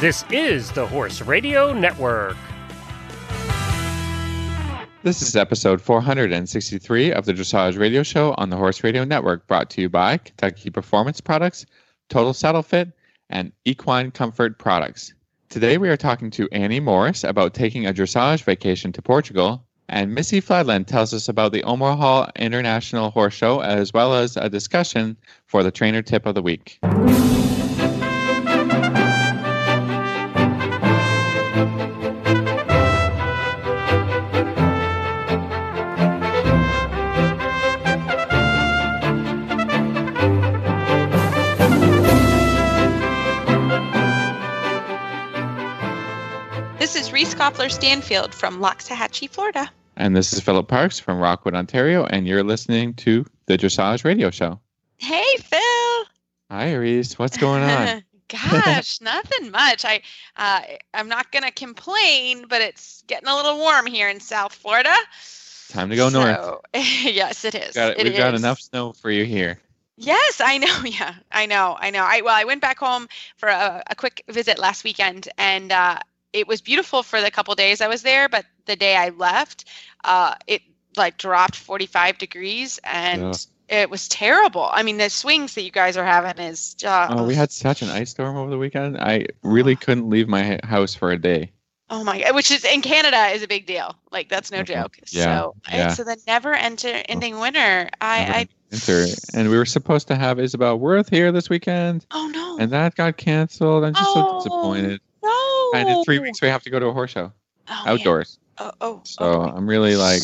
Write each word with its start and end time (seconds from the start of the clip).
This 0.00 0.24
is 0.30 0.70
the 0.70 0.86
Horse 0.86 1.22
Radio 1.22 1.72
Network. 1.72 2.36
This 5.02 5.22
is 5.22 5.34
episode 5.34 5.80
463 5.80 7.12
of 7.12 7.24
the 7.24 7.34
Dressage 7.34 7.76
Radio 7.76 8.04
Show 8.04 8.32
on 8.38 8.48
the 8.48 8.56
Horse 8.56 8.84
Radio 8.84 9.02
Network, 9.02 9.48
brought 9.48 9.70
to 9.70 9.80
you 9.80 9.88
by 9.88 10.18
Kentucky 10.18 10.70
Performance 10.70 11.20
Products, 11.20 11.66
Total 12.10 12.32
Saddle 12.32 12.62
Fit, 12.62 12.92
and 13.28 13.50
Equine 13.64 14.12
Comfort 14.12 14.60
Products. 14.60 15.14
Today 15.48 15.78
we 15.78 15.88
are 15.88 15.96
talking 15.96 16.30
to 16.30 16.48
Annie 16.52 16.78
Morris 16.78 17.24
about 17.24 17.54
taking 17.54 17.84
a 17.84 17.92
dressage 17.92 18.44
vacation 18.44 18.92
to 18.92 19.02
Portugal, 19.02 19.66
and 19.88 20.14
Missy 20.14 20.40
Fladland 20.40 20.86
tells 20.86 21.12
us 21.12 21.28
about 21.28 21.50
the 21.50 21.64
Omaha 21.64 21.96
Hall 21.96 22.30
International 22.36 23.10
Horse 23.10 23.34
Show, 23.34 23.62
as 23.62 23.92
well 23.92 24.14
as 24.14 24.36
a 24.36 24.48
discussion 24.48 25.16
for 25.46 25.64
the 25.64 25.72
trainer 25.72 26.02
tip 26.02 26.24
of 26.24 26.36
the 26.36 26.42
week. 26.42 26.78
This 47.48 47.54
is 47.54 47.60
Reese 47.60 47.70
Koffler 47.70 47.74
Stanfield 47.74 48.34
from 48.34 48.60
Loxahatchee, 48.60 49.30
Florida. 49.30 49.70
And 49.96 50.14
this 50.14 50.34
is 50.34 50.40
Philip 50.40 50.68
Parks 50.68 50.98
from 50.98 51.18
Rockwood, 51.18 51.54
Ontario, 51.54 52.04
and 52.04 52.28
you're 52.28 52.42
listening 52.42 52.92
to 52.94 53.24
the 53.46 53.56
Dressage 53.56 54.04
Radio 54.04 54.30
Show. 54.30 54.60
Hey, 54.98 55.24
Phil. 55.38 56.04
Hi, 56.50 56.74
Reese. 56.74 57.18
What's 57.18 57.38
going 57.38 57.62
on? 57.62 58.04
Gosh, 58.28 59.00
nothing 59.00 59.50
much. 59.50 59.86
I 59.86 60.02
uh, 60.36 60.60
I'm 60.92 61.08
not 61.08 61.32
gonna 61.32 61.50
complain, 61.50 62.44
but 62.48 62.60
it's 62.60 63.02
getting 63.06 63.28
a 63.28 63.34
little 63.34 63.56
warm 63.56 63.86
here 63.86 64.10
in 64.10 64.20
South 64.20 64.52
Florida. 64.52 64.94
Time 65.70 65.88
to 65.88 65.96
go 65.96 66.10
north. 66.10 66.60
Yes, 66.74 67.46
it 67.46 67.54
is. 67.54 67.74
Got 67.74 67.92
it, 67.92 68.00
It 68.00 68.04
we've 68.04 68.16
got 68.16 68.34
enough 68.34 68.60
snow 68.60 68.92
for 68.92 69.10
you 69.10 69.24
here. 69.24 69.58
Yes, 69.96 70.42
I 70.44 70.58
know. 70.58 70.82
Yeah, 70.84 71.14
I 71.32 71.46
know. 71.46 71.78
I 71.80 71.90
know. 71.90 72.04
I 72.04 72.20
well, 72.20 72.34
I 72.34 72.44
went 72.44 72.60
back 72.60 72.78
home 72.78 73.08
for 73.38 73.48
a, 73.48 73.82
a 73.88 73.94
quick 73.94 74.22
visit 74.28 74.58
last 74.58 74.84
weekend, 74.84 75.30
and 75.38 75.72
uh, 75.72 75.98
it 76.32 76.46
was 76.46 76.60
beautiful 76.60 77.02
for 77.02 77.20
the 77.20 77.30
couple 77.30 77.54
days 77.54 77.80
I 77.80 77.88
was 77.88 78.02
there. 78.02 78.28
But 78.28 78.44
the 78.66 78.76
day 78.76 78.96
I 78.96 79.10
left, 79.10 79.64
uh, 80.04 80.34
it 80.46 80.62
like 80.96 81.16
dropped 81.18 81.56
45 81.56 82.18
degrees, 82.18 82.78
and 82.84 83.22
Ugh. 83.22 83.36
it 83.68 83.90
was 83.90 84.08
terrible. 84.08 84.68
I 84.72 84.82
mean, 84.82 84.98
the 84.98 85.10
swings 85.10 85.54
that 85.54 85.62
you 85.62 85.70
guys 85.70 85.96
are 85.96 86.04
having 86.04 86.38
is 86.44 86.74
just. 86.74 87.12
Oh, 87.12 87.24
we 87.24 87.34
had 87.34 87.50
such 87.52 87.82
an 87.82 87.88
ice 87.88 88.10
storm 88.10 88.36
over 88.36 88.50
the 88.50 88.58
weekend. 88.58 88.98
I 88.98 89.26
really 89.42 89.76
couldn't 89.76 90.08
leave 90.08 90.28
my 90.28 90.58
house 90.64 90.94
for 90.94 91.10
a 91.10 91.18
day. 91.18 91.52
Oh 91.90 92.04
my 92.04 92.20
god, 92.20 92.34
which 92.34 92.50
is 92.50 92.64
in 92.64 92.82
Canada 92.82 93.28
is 93.28 93.42
a 93.42 93.48
big 93.48 93.66
deal. 93.66 93.96
Like 94.12 94.28
that's 94.28 94.50
no 94.50 94.58
Okay. 94.58 94.74
joke. 94.74 94.98
Yeah, 95.10 95.24
So 95.40 95.54
yeah. 95.72 95.88
so 95.88 96.04
the 96.04 96.18
never 96.26 96.52
enter 96.52 97.02
ending 97.08 97.38
winter. 97.38 97.88
I, 98.00 98.18
I 98.20 98.48
Winter. 98.70 99.06
And 99.32 99.48
we 99.48 99.56
were 99.56 99.64
supposed 99.64 100.08
to 100.08 100.14
have 100.14 100.36
Isabell 100.36 100.78
Werth 100.78 101.08
here 101.08 101.32
this 101.32 101.48
weekend, 101.48 102.04
oh 102.10 102.28
no. 102.28 102.58
and 102.58 102.70
that 102.72 102.94
got 102.94 103.16
canceled. 103.16 103.84
I'm 103.84 103.94
just 103.94 104.14
Oh, 104.14 104.26
so 104.28 104.36
disappointed. 104.36 105.00
And 105.74 105.88
in 105.88 106.04
three 106.04 106.18
weeks, 106.18 106.40
we 106.42 106.48
have 106.48 106.62
to 106.64 106.70
go 106.70 106.78
to 106.78 106.86
a 106.86 106.92
horse 106.92 107.10
show 107.10 107.32
Oh, 107.70 107.82
outdoors. 107.86 108.38
Oh, 108.58 108.72
oh, 108.80 109.00
So 109.04 109.24
oh. 109.24 109.42
I'm 109.42 109.68
really 109.68 109.96
like, 109.96 110.22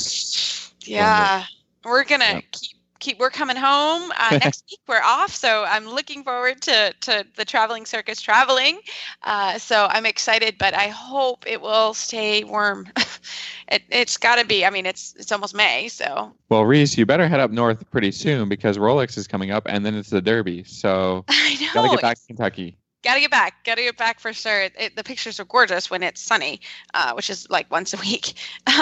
Yeah, 0.87 1.45
we're 1.84 2.05
gonna 2.05 2.25
Yeah. 2.25 2.41
keep 2.53 2.77
keep. 3.00 3.19
We're 3.19 3.31
coming 3.31 3.56
home 3.56 4.11
uh, 4.19 4.39
next 4.42 4.65
week. 4.70 4.81
We're 4.89 5.03
off, 5.03 5.31
so 5.34 5.65
I'm 5.65 5.87
looking 5.89 6.25
forward 6.25 6.62
to 6.62 6.95
to 7.00 7.27
the 7.37 7.45
traveling 7.45 7.84
circus 7.84 8.20
traveling. 8.20 8.78
Uh, 9.22 9.59
so 9.59 9.87
I'm 9.91 10.06
excited, 10.06 10.56
but 10.59 10.75
I 10.75 10.88
hope 10.88 11.44
it 11.47 11.61
will 11.61 11.93
stay 11.94 12.44
warm. 12.44 12.88
it, 13.69 13.82
it's 13.91 14.16
got 14.16 14.37
to 14.37 14.47
be. 14.47 14.65
I 14.65 14.71
mean, 14.71 14.87
it's 14.87 15.15
it's 15.19 15.32
almost 15.32 15.55
May, 15.55 15.88
so 15.88 16.32
well, 16.49 16.65
Reese, 16.65 16.97
you 16.97 17.05
better 17.05 17.28
head 17.28 17.41
up 17.41 17.50
north 17.50 17.88
pretty 17.91 18.11
soon 18.12 18.49
because 18.49 18.78
Rolex 18.78 19.19
is 19.19 19.26
coming 19.26 19.50
up, 19.50 19.66
and 19.69 19.84
then 19.84 19.94
it's 19.94 20.11
the 20.11 20.22
Derby. 20.22 20.65
So 20.65 21.25
I 21.28 21.56
know. 21.61 21.69
gotta 21.75 21.88
get 21.91 22.00
back 22.03 22.19
to 22.19 22.26
Kentucky. 22.26 22.78
Gotta 23.04 23.20
get 23.20 23.31
back. 23.31 23.62
Gotta 23.65 23.82
get 23.82 23.98
back 23.98 24.19
for 24.19 24.32
sure. 24.32 24.62
It, 24.62 24.97
the 24.97 25.04
pictures 25.04 25.38
are 25.38 25.44
gorgeous 25.44 25.91
when 25.91 26.03
it's 26.03 26.22
sunny, 26.22 26.62
uh, 26.94 27.12
which 27.12 27.28
is 27.28 27.48
like 27.50 27.70
once 27.70 27.92
a 27.92 27.97
week. 28.00 28.32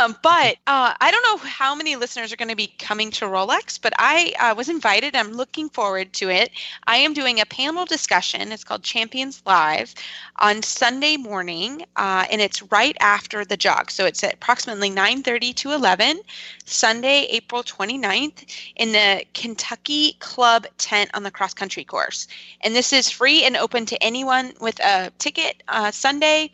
Um, 0.00 0.16
but 0.22 0.56
uh, 0.68 0.94
I 1.00 1.10
don't 1.10 1.24
know 1.24 1.44
how 1.48 1.74
many 1.74 1.96
listeners 1.96 2.32
are 2.32 2.36
going 2.36 2.48
to 2.48 2.56
be 2.56 2.72
coming 2.78 3.10
to 3.12 3.24
Rolex, 3.24 3.80
but 3.82 3.92
I 3.98 4.32
uh, 4.38 4.54
was 4.56 4.68
invited. 4.68 5.16
I'm 5.16 5.32
looking 5.32 5.68
forward 5.68 6.12
to 6.14 6.30
it. 6.30 6.52
I 6.86 6.98
am 6.98 7.14
doing 7.14 7.40
a 7.40 7.46
panel 7.46 7.84
discussion. 7.84 8.52
It's 8.52 8.62
called 8.62 8.84
Champions 8.84 9.42
Live 9.44 9.92
on 10.38 10.62
Sunday 10.62 11.16
morning, 11.16 11.84
uh, 11.96 12.24
and 12.30 12.40
it's 12.40 12.62
right 12.70 12.96
after 13.00 13.44
the 13.44 13.56
jog. 13.56 13.90
So 13.90 14.06
it's 14.06 14.22
at 14.22 14.34
approximately 14.34 14.90
9:30 14.90 15.52
to 15.56 15.72
11, 15.72 16.20
Sunday, 16.64 17.26
April 17.30 17.64
29th, 17.64 18.44
in 18.76 18.92
the 18.92 19.24
Kentucky 19.34 20.12
Club 20.20 20.66
tent 20.78 21.10
on 21.12 21.24
the 21.24 21.30
cross 21.30 21.54
country 21.54 21.82
course 21.82 22.28
and 22.62 22.74
this 22.74 22.92
is 22.92 23.10
free 23.10 23.44
and 23.44 23.56
open 23.56 23.86
to 23.86 24.02
anyone 24.12 24.52
with 24.60 24.78
a 24.80 25.10
ticket 25.18 25.62
uh, 25.68 25.90
Sunday 25.90 26.50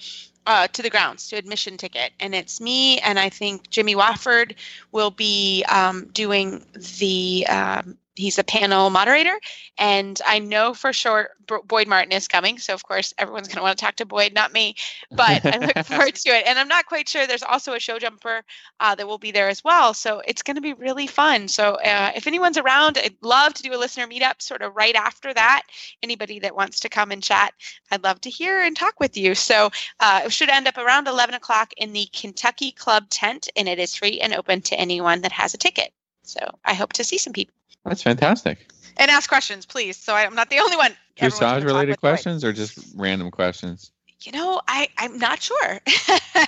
uh, 0.47 0.69
to 0.69 0.81
the 0.81 0.91
grounds 0.91 1.29
to 1.29 1.37
admission 1.37 1.77
ticket. 1.77 2.13
And 2.21 2.35
it's 2.35 2.61
me 2.61 2.99
and 3.01 3.19
I 3.19 3.29
think 3.31 3.69
Jimmy 3.69 3.97
Wofford 3.97 4.55
will 4.93 5.11
be 5.11 5.65
um, 5.69 6.07
doing 6.13 6.65
the. 7.01 7.47
Um, 7.49 7.99
He's 8.19 8.39
a 8.39 8.45
panel 8.45 8.91
moderator, 8.91 9.39
and 9.79 10.21
I 10.27 10.41
know 10.41 10.75
for 10.75 10.93
sure 10.93 11.31
Bo- 11.47 11.63
Boyd 11.63 11.87
Martin 11.87 12.13
is 12.13 12.27
coming. 12.27 12.59
So 12.59 12.75
of 12.75 12.83
course 12.83 13.15
everyone's 13.17 13.49
going 13.49 13.59
to 13.59 13.63
want 13.63 13.79
to 13.79 13.85
talk 13.85 13.97
to 13.97 14.07
Boyd, 14.07 14.35
not 14.35 14.53
me. 14.53 14.75
But 15.13 15.47
I 15.47 15.59
look 15.59 15.79
forward 15.87 16.17
to 16.17 16.31
it, 16.31 16.45
and 16.47 16.59
I'm 16.59 16.69
not 16.69 16.87
quite 16.87 17.09
sure. 17.09 17.27
There's 17.27 17.43
also 17.43 17.75
a 17.75 17.81
show 17.81 17.99
jumper 17.99 18.43
uh, 18.81 18.95
that 18.97 19.07
will 19.07 19.19
be 19.19 19.31
there 19.31 19.49
as 19.49 19.63
well. 19.63 19.95
So 19.95 20.21
it's 20.27 20.43
going 20.43 20.57
to 20.57 20.61
be 20.61 20.73
really 20.73 21.07
fun. 21.07 21.49
So 21.49 21.75
uh, 21.75 22.13
if 22.15 22.27
anyone's 22.27 22.59
around, 22.59 22.99
I'd 22.99 23.17
love 23.23 23.55
to 23.55 23.63
do 23.63 23.73
a 23.73 23.79
listener 23.79 24.07
meetup 24.07 24.43
sort 24.43 24.63
of 24.63 24.75
right 24.75 24.97
after 24.97 25.33
that. 25.35 25.63
Anybody 26.03 26.41
that 26.41 26.57
wants 26.57 26.81
to 26.81 26.89
come 26.89 27.13
and 27.13 27.23
chat, 27.23 27.55
I'd 27.91 28.05
love 28.05 28.21
to 28.23 28.31
hear 28.31 28.61
and 28.61 28.77
talk 28.77 28.99
with 29.01 29.17
you. 29.17 29.35
So 29.35 29.71
uh, 30.01 30.23
it 30.25 30.33
should 30.33 30.49
end 30.49 30.67
up 30.67 30.77
around 30.77 31.07
11 31.07 31.35
o'clock 31.35 31.73
in 31.77 31.93
the 31.93 32.09
Kentucky 32.13 32.73
Club 32.73 33.09
tent, 33.11 33.49
and 33.57 33.69
it 33.69 33.79
is 33.79 33.95
free 33.95 34.21
and 34.21 34.35
open 34.35 34.61
to 34.63 34.79
anyone 34.79 35.23
that 35.23 35.33
has 35.33 35.55
a 35.55 35.59
ticket. 35.59 35.93
So 36.23 36.41
I 36.65 36.75
hope 36.75 36.93
to 36.95 37.05
see 37.05 37.19
some 37.19 37.33
people 37.33 37.55
That's 37.89 38.03
fantastic. 38.03 38.69
and 38.97 39.11
ask 39.11 39.29
questions, 39.29 39.67
please. 39.67 39.97
So 39.97 40.15
I'm 40.15 40.35
not 40.35 40.51
the 40.51 40.59
only 40.59 40.77
one. 40.77 40.93
Dressage 41.17 41.65
related 41.65 41.99
questions 42.01 42.45
or 42.45 42.53
just 42.53 42.79
random 42.97 43.31
questions? 43.31 43.91
You 44.23 44.33
know, 44.33 44.61
I 44.69 44.89
I'm 44.99 45.19
not 45.19 45.41
sure. 45.43 45.81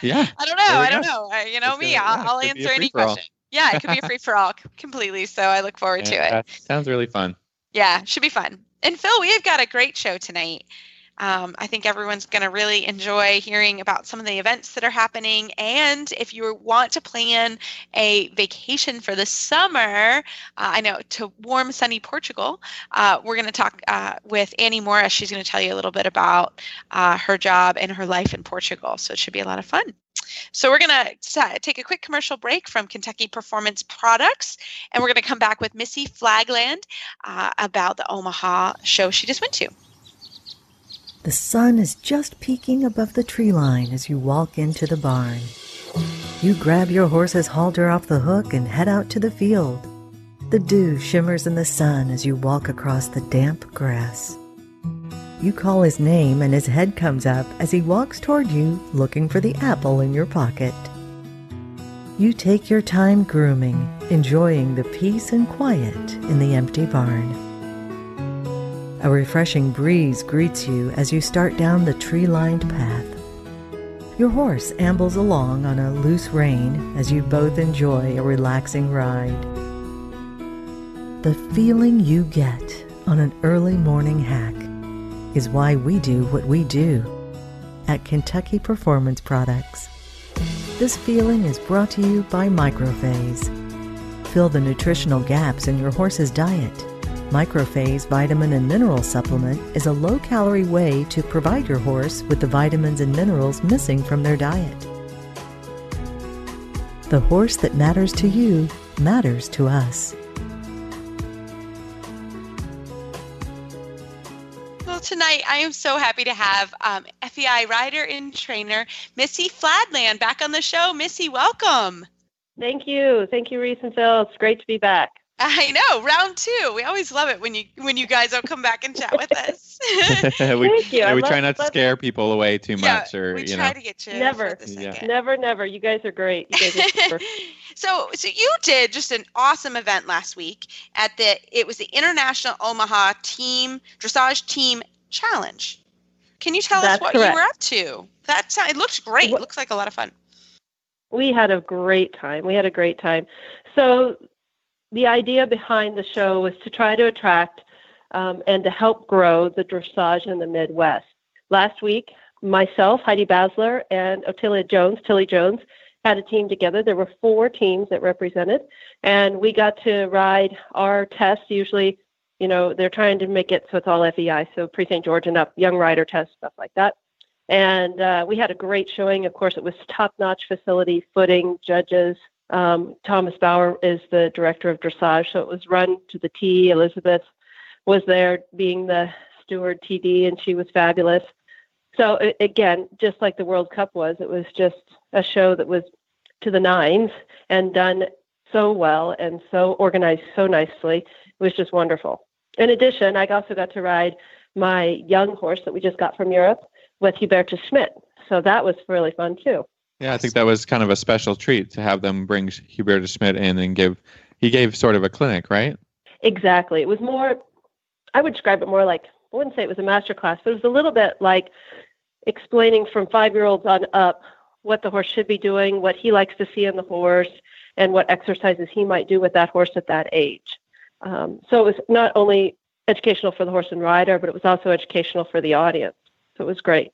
Yeah. 0.03 0.27
I 0.39 0.45
don't 0.47 0.57
know. 0.57 0.65
I 0.79 0.89
don't 0.91 1.03
know. 1.03 1.29
I, 1.33 1.45
you 1.47 1.59
know 1.61 1.73
It's 1.73 1.81
me. 1.81 1.95
gonna- 1.95 2.05
I'll, 2.07 2.17
yeah, 2.25 2.31
I'll 2.31 2.39
a 2.39 2.45
answer 2.45 2.69
any 2.71 2.91
question. 2.91 3.25
Yeah, 3.51 3.75
it 3.75 3.81
could 3.81 3.91
be 3.91 3.99
a 3.99 4.03
free 4.07 4.19
for 4.19 4.37
all 4.37 4.53
completely. 4.77 5.27
So 5.27 5.43
I 5.43 5.61
look 5.61 5.77
forward 5.79 6.05
to 6.07 6.15
it. 6.15 6.45
Sounds 6.49 6.87
really 6.89 7.07
fun. 7.07 7.35
Yeah, 7.73 8.05
should 8.05 8.23
be 8.23 8.29
fun. 8.29 8.61
And 8.83 8.99
Phil, 8.99 9.21
we 9.21 9.31
have 9.33 9.43
got 9.43 9.61
a 9.61 9.67
great 9.67 9.97
show 9.97 10.17
tonight. 10.19 10.65
Um, 11.21 11.55
I 11.59 11.67
think 11.67 11.85
everyone's 11.85 12.25
going 12.25 12.43
to 12.43 12.49
really 12.49 12.87
enjoy 12.87 13.41
hearing 13.41 13.81
about 13.81 14.07
some 14.07 14.19
of 14.19 14.27
the 14.27 14.39
events 14.39 14.75
that 14.75 14.85
are 14.85 14.91
happening. 14.91 15.53
And 15.59 16.11
if 16.19 16.33
you 16.33 16.55
want 16.55 16.93
to 16.93 17.01
plan 17.03 17.59
a 17.93 18.29
vacation 18.29 19.01
for 19.01 19.15
the 19.15 19.27
summer, 19.27 20.19
uh, 20.19 20.23
I 20.57 20.81
know 20.81 20.99
to 21.11 21.31
warm, 21.43 21.73
sunny 21.73 22.01
Portugal, 22.01 22.61
uh, 22.93 23.21
we're 23.23 23.37
going 23.37 23.47
to 23.47 23.53
talk 23.53 23.83
uh, 23.87 24.15
with 24.25 24.55
Annie 24.59 24.81
Morris. 24.81 25.13
She's 25.13 25.31
going 25.31 25.45
to 25.45 25.49
tell 25.49 25.61
you 25.61 25.75
a 25.75 25.77
little 25.77 25.91
bit 25.91 26.07
about 26.07 26.63
uh, 26.91 27.19
her 27.19 27.37
job 27.37 27.77
and 27.79 27.93
her 27.93 28.07
life 28.07 28.33
in 28.33 28.43
Portugal. 28.43 28.97
So 28.97 29.13
it 29.13 29.19
should 29.19 29.35
be 29.35 29.41
a 29.41 29.45
lot 29.45 29.59
of 29.59 29.67
fun. 29.67 29.93
So 30.53 30.71
we're 30.71 30.79
going 30.79 30.91
to 31.21 31.59
take 31.61 31.79
a 31.79 31.83
quick 31.83 32.01
commercial 32.01 32.39
break 32.39 32.67
from 32.67 32.87
Kentucky 32.87 33.27
Performance 33.27 33.83
Products, 33.83 34.57
and 34.93 35.03
we're 35.03 35.09
going 35.09 35.23
to 35.23 35.29
come 35.29 35.39
back 35.39 35.61
with 35.61 35.75
Missy 35.75 36.07
Fladland 36.07 36.85
uh, 37.25 37.51
about 37.59 37.99
the 37.99 38.11
Omaha 38.11 38.75
show 38.83 39.11
she 39.11 39.27
just 39.27 39.43
went 39.43 39.53
to. 39.55 39.69
The 41.23 41.33
sun 41.33 41.79
is 41.79 41.97
just 41.97 42.41
peeking 42.41 42.83
above 42.83 43.13
the 43.13 43.23
tree 43.23 43.53
line 43.53 43.93
as 43.93 44.09
you 44.09 44.19
walk 44.19 44.57
into 44.57 44.87
the 44.87 44.97
barn. 44.97 45.41
You 46.41 46.55
grab 46.55 46.91
your 46.91 47.09
horse's 47.09 47.47
halter 47.47 47.91
off 47.91 48.07
the 48.07 48.21
hook 48.21 48.55
and 48.55 48.67
head 48.67 48.89
out 48.89 49.11
to 49.11 49.21
the 49.21 49.31
field. 49.31 49.87
The 50.49 50.59
dew 50.59 50.99
shimmers 50.99 51.47
in 51.47 51.57
the 51.57 51.65
sun 51.67 52.09
as 52.09 52.25
you 52.25 52.37
walk 52.37 52.71
across 52.71 53.09
the 53.09 53.21
damp 53.21 53.71
grass. 53.75 54.39
You 55.43 55.53
call 55.53 55.83
his 55.83 56.01
name 56.01 56.41
and 56.41 56.55
his 56.55 56.65
head 56.65 56.97
comes 56.97 57.27
up 57.27 57.47
as 57.59 57.71
he 57.71 57.83
walks 57.83 58.19
toward 58.19 58.47
you 58.47 58.81
looking 58.95 59.29
for 59.29 59.41
the 59.41 59.55
apple 59.57 60.01
in 60.01 60.15
your 60.15 60.25
pocket. 60.27 60.75
You 62.19 62.33
take 62.33 62.71
your 62.71 62.81
time 62.81 63.25
grooming, 63.25 63.87
enjoying 64.09 64.75
the 64.75 64.85
peace 64.85 65.33
and 65.33 65.47
quiet 65.47 66.15
in 66.15 66.39
the 66.39 66.55
empty 66.55 66.87
barn. 66.87 67.50
A 69.03 69.09
refreshing 69.09 69.71
breeze 69.71 70.23
greets 70.23 70.69
you 70.69 70.91
as 70.91 71.11
you 71.11 71.23
start 71.23 71.57
down 71.57 71.87
the 71.87 71.95
tree 71.95 72.27
lined 72.27 72.69
path. 72.69 73.07
Your 74.19 74.29
horse 74.29 74.75
ambles 74.79 75.17
along 75.17 75.65
on 75.65 75.79
a 75.79 75.91
loose 75.91 76.29
rein 76.29 76.95
as 76.99 77.11
you 77.11 77.23
both 77.23 77.59
enjoy 77.59 78.19
a 78.19 78.23
relaxing 78.23 78.91
ride. 78.91 79.41
The 81.23 81.33
feeling 81.55 82.01
you 82.01 82.25
get 82.25 82.85
on 83.07 83.19
an 83.19 83.33
early 83.43 83.77
morning 83.79 84.19
hack 84.19 84.55
is 85.35 85.49
why 85.49 85.77
we 85.77 85.99
do 85.99 86.27
what 86.27 86.45
we 86.45 86.65
do. 86.65 87.03
at 87.89 88.05
Kentucky 88.05 88.59
Performance 88.59 89.21
Products. 89.21 89.89
This 90.79 90.97
feeling 90.97 91.45
is 91.45 91.59
brought 91.59 91.91
to 91.93 92.03
you 92.03 92.23
by 92.25 92.49
Microphase. 92.49 93.49
Fill 94.29 94.49
the 94.49 94.61
nutritional 94.61 95.21
gaps 95.21 95.67
in 95.67 95.79
your 95.79 95.91
horse's 95.91 96.31
diet. 96.31 96.87
Microphase 97.31 98.09
Vitamin 98.09 98.53
and 98.55 98.67
Mineral 98.67 99.05
Supplement 99.05 99.77
is 99.77 99.87
a 99.87 99.93
low 99.93 100.19
calorie 100.19 100.65
way 100.65 101.05
to 101.11 101.23
provide 101.23 101.69
your 101.69 101.79
horse 101.79 102.25
with 102.25 102.41
the 102.41 102.47
vitamins 102.49 103.01
and 103.01 103.15
minerals 103.15 103.63
missing 103.63 104.03
from 104.03 104.25
their 104.25 104.37
diet. 104.37 104.81
The 107.09 107.21
horse 107.21 107.57
that 107.59 107.77
matters 107.77 108.13
to 108.15 108.27
you 108.27 108.69
matters 109.01 109.49
to 109.51 109.69
us. 109.69 110.17
Well, 114.85 114.99
tonight 114.99 115.45
I 115.49 115.59
am 115.59 115.71
so 115.71 115.99
happy 115.99 116.25
to 116.25 116.35
have 116.35 116.75
um, 116.81 117.07
FEI 117.23 117.67
rider 117.67 118.05
and 118.07 118.35
trainer 118.35 118.87
Missy 119.15 119.49
Fladland 119.49 120.19
back 120.19 120.43
on 120.43 120.51
the 120.51 120.63
show. 120.63 120.93
Missy, 120.93 121.29
welcome. 121.29 122.07
Thank 122.59 122.89
you. 122.89 123.29
Thank 123.31 123.53
you, 123.53 123.61
Reese 123.61 123.79
and 123.85 123.95
Phil. 123.95 124.23
It's 124.23 124.37
great 124.37 124.59
to 124.59 124.67
be 124.67 124.79
back. 124.79 125.20
I 125.43 125.71
know, 125.73 126.03
round 126.03 126.37
two. 126.37 126.73
We 126.75 126.83
always 126.83 127.11
love 127.11 127.29
it 127.31 127.41
when 127.41 127.55
you 127.55 127.65
when 127.79 127.97
you 127.97 128.07
guys 128.07 128.33
will 128.33 128.43
come 128.43 128.61
back 128.61 128.85
and 128.85 128.95
chat 128.95 129.13
with 129.17 129.33
us. 129.37 129.79
we, 130.39 130.69
Thank 130.69 130.93
you. 130.93 130.99
yeah, 130.99 131.15
we 131.15 131.23
love- 131.23 131.31
try 131.31 131.41
not 131.41 131.57
to 131.57 131.63
love- 131.63 131.69
scare 131.69 131.97
people 131.97 132.33
away 132.33 132.59
too 132.59 132.75
Yeah, 132.75 132.99
much, 132.99 133.15
or 133.15 133.35
we 133.35 133.47
you 133.47 133.57
try 133.57 133.69
know. 133.69 133.73
to 133.75 133.81
get 133.81 134.07
you 134.07 134.13
Never. 134.15 134.51
for 134.57 134.67
the 134.67 134.73
Yeah. 134.83 135.07
Never, 135.07 135.37
never. 135.39 135.65
You 135.65 135.79
guys 135.81 136.05
are 136.05 136.13
great. 136.13 136.49
You 136.51 136.59
guys 136.59 136.77
are 136.77 136.89
super. 137.19 137.21
so 137.75 138.09
so 138.15 138.29
you 138.29 138.55
did 138.63 138.93
just 138.93 139.13
an 139.13 139.25
awesome 139.35 139.77
event 139.77 140.07
last 140.07 140.37
week 140.37 140.67
at 140.97 141.17
the 141.17 141.37
it 141.51 141.67
was 141.67 141.79
the 141.79 141.87
International 141.93 142.55
Omaha 142.61 143.15
Team 143.23 143.81
Dressage 143.99 144.47
Team 144.47 144.83
Challenge. 145.09 145.81
Can 146.41 146.55
you 146.55 146.61
tell 146.63 146.79
us 146.81 146.85
That's 146.85 147.01
what 147.01 147.15
you 147.15 147.21
were 147.21 147.41
up 147.41 147.59
to? 147.59 148.07
That 148.25 148.53
sound, 148.53 148.71
it 148.71 148.77
looks 148.77 148.99
great. 149.01 149.31
What- 149.31 149.41
looks 149.41 149.57
like 149.57 149.71
a 149.71 149.75
lot 149.75 149.89
of 149.89 149.95
fun. 149.95 150.11
we 151.11 151.33
had 151.33 151.51
a 151.51 151.61
great 151.63 152.13
time. 152.15 152.45
We 152.45 152.55
had 152.55 152.67
a 152.67 152.71
great 152.71 152.99
time. 152.99 153.27
So, 153.75 154.17
the 154.93 155.07
idea 155.07 155.47
behind 155.47 155.97
the 155.97 156.05
show 156.05 156.41
was 156.41 156.55
to 156.65 156.71
try 156.71 156.97
to 156.97 157.07
attract 157.07 157.63
um, 158.13 158.43
and 158.47 158.65
to 158.65 158.71
help 158.71 159.07
grow 159.07 159.49
the 159.49 159.65
dressage 159.65 160.27
in 160.27 160.39
the 160.39 160.47
Midwest. 160.47 161.07
Last 161.49 161.83
week, 161.83 162.11
myself, 162.43 163.01
Heidi 163.03 163.27
Basler, 163.27 163.83
and 163.91 164.25
Otilia 164.25 164.69
Jones, 164.69 164.99
Tilly 165.07 165.27
Jones, 165.27 165.61
had 166.05 166.19
a 166.19 166.23
team 166.23 166.49
together. 166.49 166.83
There 166.83 166.97
were 166.97 167.11
four 167.21 167.49
teams 167.49 167.89
that 167.91 168.03
represented, 168.03 168.63
and 169.03 169.39
we 169.39 169.53
got 169.53 169.83
to 169.85 170.07
ride 170.07 170.57
our 170.75 171.07
test. 171.07 171.43
Usually, 171.49 171.99
you 172.39 172.49
know, 172.49 172.73
they're 172.73 172.89
trying 172.89 173.19
to 173.19 173.27
make 173.27 173.53
it 173.53 173.67
so 173.71 173.77
it's 173.79 173.87
all 173.87 174.11
FEI, 174.11 174.49
so 174.55 174.67
Prix 174.67 174.87
St. 174.87 175.05
George 175.05 175.27
and 175.27 175.37
up, 175.37 175.53
young 175.57 175.77
rider 175.77 176.05
test, 176.05 176.33
stuff 176.39 176.55
like 176.57 176.73
that. 176.75 176.95
And 177.49 178.01
uh, 178.01 178.25
we 178.27 178.37
had 178.37 178.51
a 178.51 178.55
great 178.55 178.89
showing. 178.89 179.27
Of 179.27 179.35
course, 179.35 179.57
it 179.57 179.65
was 179.65 179.75
top 179.89 180.15
notch 180.19 180.43
facility, 180.49 181.05
footing, 181.13 181.59
judges. 181.67 182.17
Um, 182.51 182.97
Thomas 183.07 183.35
Bauer 183.41 183.79
is 183.83 184.01
the 184.11 184.31
director 184.35 184.71
of 184.71 184.81
dressage, 184.81 185.33
so 185.33 185.41
it 185.41 185.49
was 185.49 185.67
run 185.69 185.97
to 186.11 186.19
the 186.19 186.31
T. 186.31 186.71
Elizabeth 186.71 187.23
was 187.87 188.03
there 188.07 188.41
being 188.57 188.87
the 188.87 189.09
steward 189.43 189.81
TD, 189.83 190.27
and 190.29 190.41
she 190.41 190.55
was 190.55 190.67
fabulous. 190.73 191.23
So, 191.97 192.19
a- 192.21 192.35
again, 192.43 192.89
just 193.01 193.21
like 193.21 193.37
the 193.37 193.45
World 193.45 193.71
Cup 193.71 193.95
was, 193.95 194.17
it 194.21 194.29
was 194.29 194.47
just 194.57 194.77
a 195.13 195.23
show 195.23 195.55
that 195.55 195.67
was 195.67 195.83
to 196.43 196.51
the 196.51 196.61
nines 196.61 197.11
and 197.49 197.75
done 197.75 198.05
so 198.53 198.73
well 198.73 199.15
and 199.19 199.41
so 199.51 199.73
organized 199.75 200.23
so 200.35 200.47
nicely. 200.47 200.99
It 200.99 201.43
was 201.43 201.53
just 201.55 201.73
wonderful. 201.73 202.27
In 202.59 202.71
addition, 202.71 203.17
I 203.17 203.27
also 203.27 203.55
got 203.55 203.73
to 203.75 203.83
ride 203.83 204.17
my 204.57 204.85
young 205.07 205.37
horse 205.37 205.61
that 205.65 205.73
we 205.75 205.81
just 205.81 205.99
got 205.99 206.17
from 206.17 206.33
Europe 206.33 206.61
with 206.99 207.15
Hubertus 207.17 207.61
Schmidt. 207.69 207.93
So 208.29 208.41
that 208.41 208.65
was 208.65 208.75
really 208.89 209.13
fun 209.13 209.37
too. 209.43 209.65
Yeah, 210.01 210.15
I 210.15 210.19
think 210.19 210.33
that 210.35 210.47
was 210.47 210.65
kind 210.65 210.83
of 210.83 210.89
a 210.91 210.97
special 210.97 211.37
treat 211.37 211.71
to 211.73 211.83
have 211.83 212.01
them 212.01 212.25
bring 212.25 212.49
Hubertus 212.49 213.17
Schmidt 213.17 213.37
in 213.37 213.59
and 213.59 213.77
give. 213.77 214.01
He 214.39 214.49
gave 214.49 214.75
sort 214.75 214.97
of 214.97 215.05
a 215.05 215.11
clinic, 215.11 215.51
right? 215.51 215.77
Exactly. 216.23 216.81
It 216.81 216.89
was 216.89 217.01
more, 217.01 217.39
I 218.15 218.23
would 218.23 218.33
describe 218.33 218.63
it 218.63 218.69
more 218.69 218.87
like, 218.87 219.05
I 219.05 219.37
wouldn't 219.37 219.55
say 219.55 219.63
it 219.63 219.69
was 219.69 219.79
a 219.79 219.83
master 219.83 220.15
class, 220.15 220.41
but 220.43 220.51
it 220.51 220.55
was 220.55 220.65
a 220.65 220.69
little 220.69 220.91
bit 220.91 221.15
like 221.21 221.51
explaining 222.27 222.87
from 222.87 223.07
five 223.07 223.35
year 223.35 223.45
olds 223.45 223.67
on 223.67 223.87
up 223.93 224.23
what 224.63 224.83
the 224.83 224.91
horse 224.91 225.07
should 225.07 225.27
be 225.27 225.39
doing, 225.39 225.83
what 225.83 225.97
he 225.97 226.13
likes 226.13 226.35
to 226.37 226.49
see 226.55 226.65
in 226.65 226.77
the 226.77 226.83
horse, 226.83 227.29
and 227.77 227.93
what 227.93 228.11
exercises 228.11 228.69
he 228.73 228.85
might 228.85 229.09
do 229.09 229.21
with 229.21 229.35
that 229.35 229.51
horse 229.51 229.71
at 229.77 229.87
that 229.87 230.09
age. 230.13 230.59
Um, 231.03 231.41
so 231.49 231.61
it 231.61 231.65
was 231.65 231.85
not 231.89 232.13
only 232.15 232.57
educational 232.89 233.33
for 233.33 233.45
the 233.45 233.51
horse 233.51 233.69
and 233.71 233.81
rider, 233.81 234.19
but 234.19 234.29
it 234.29 234.35
was 234.35 234.45
also 234.45 234.71
educational 234.71 235.25
for 235.25 235.41
the 235.41 235.55
audience. 235.55 235.97
So 236.37 236.45
it 236.45 236.47
was 236.47 236.61
great. 236.61 236.93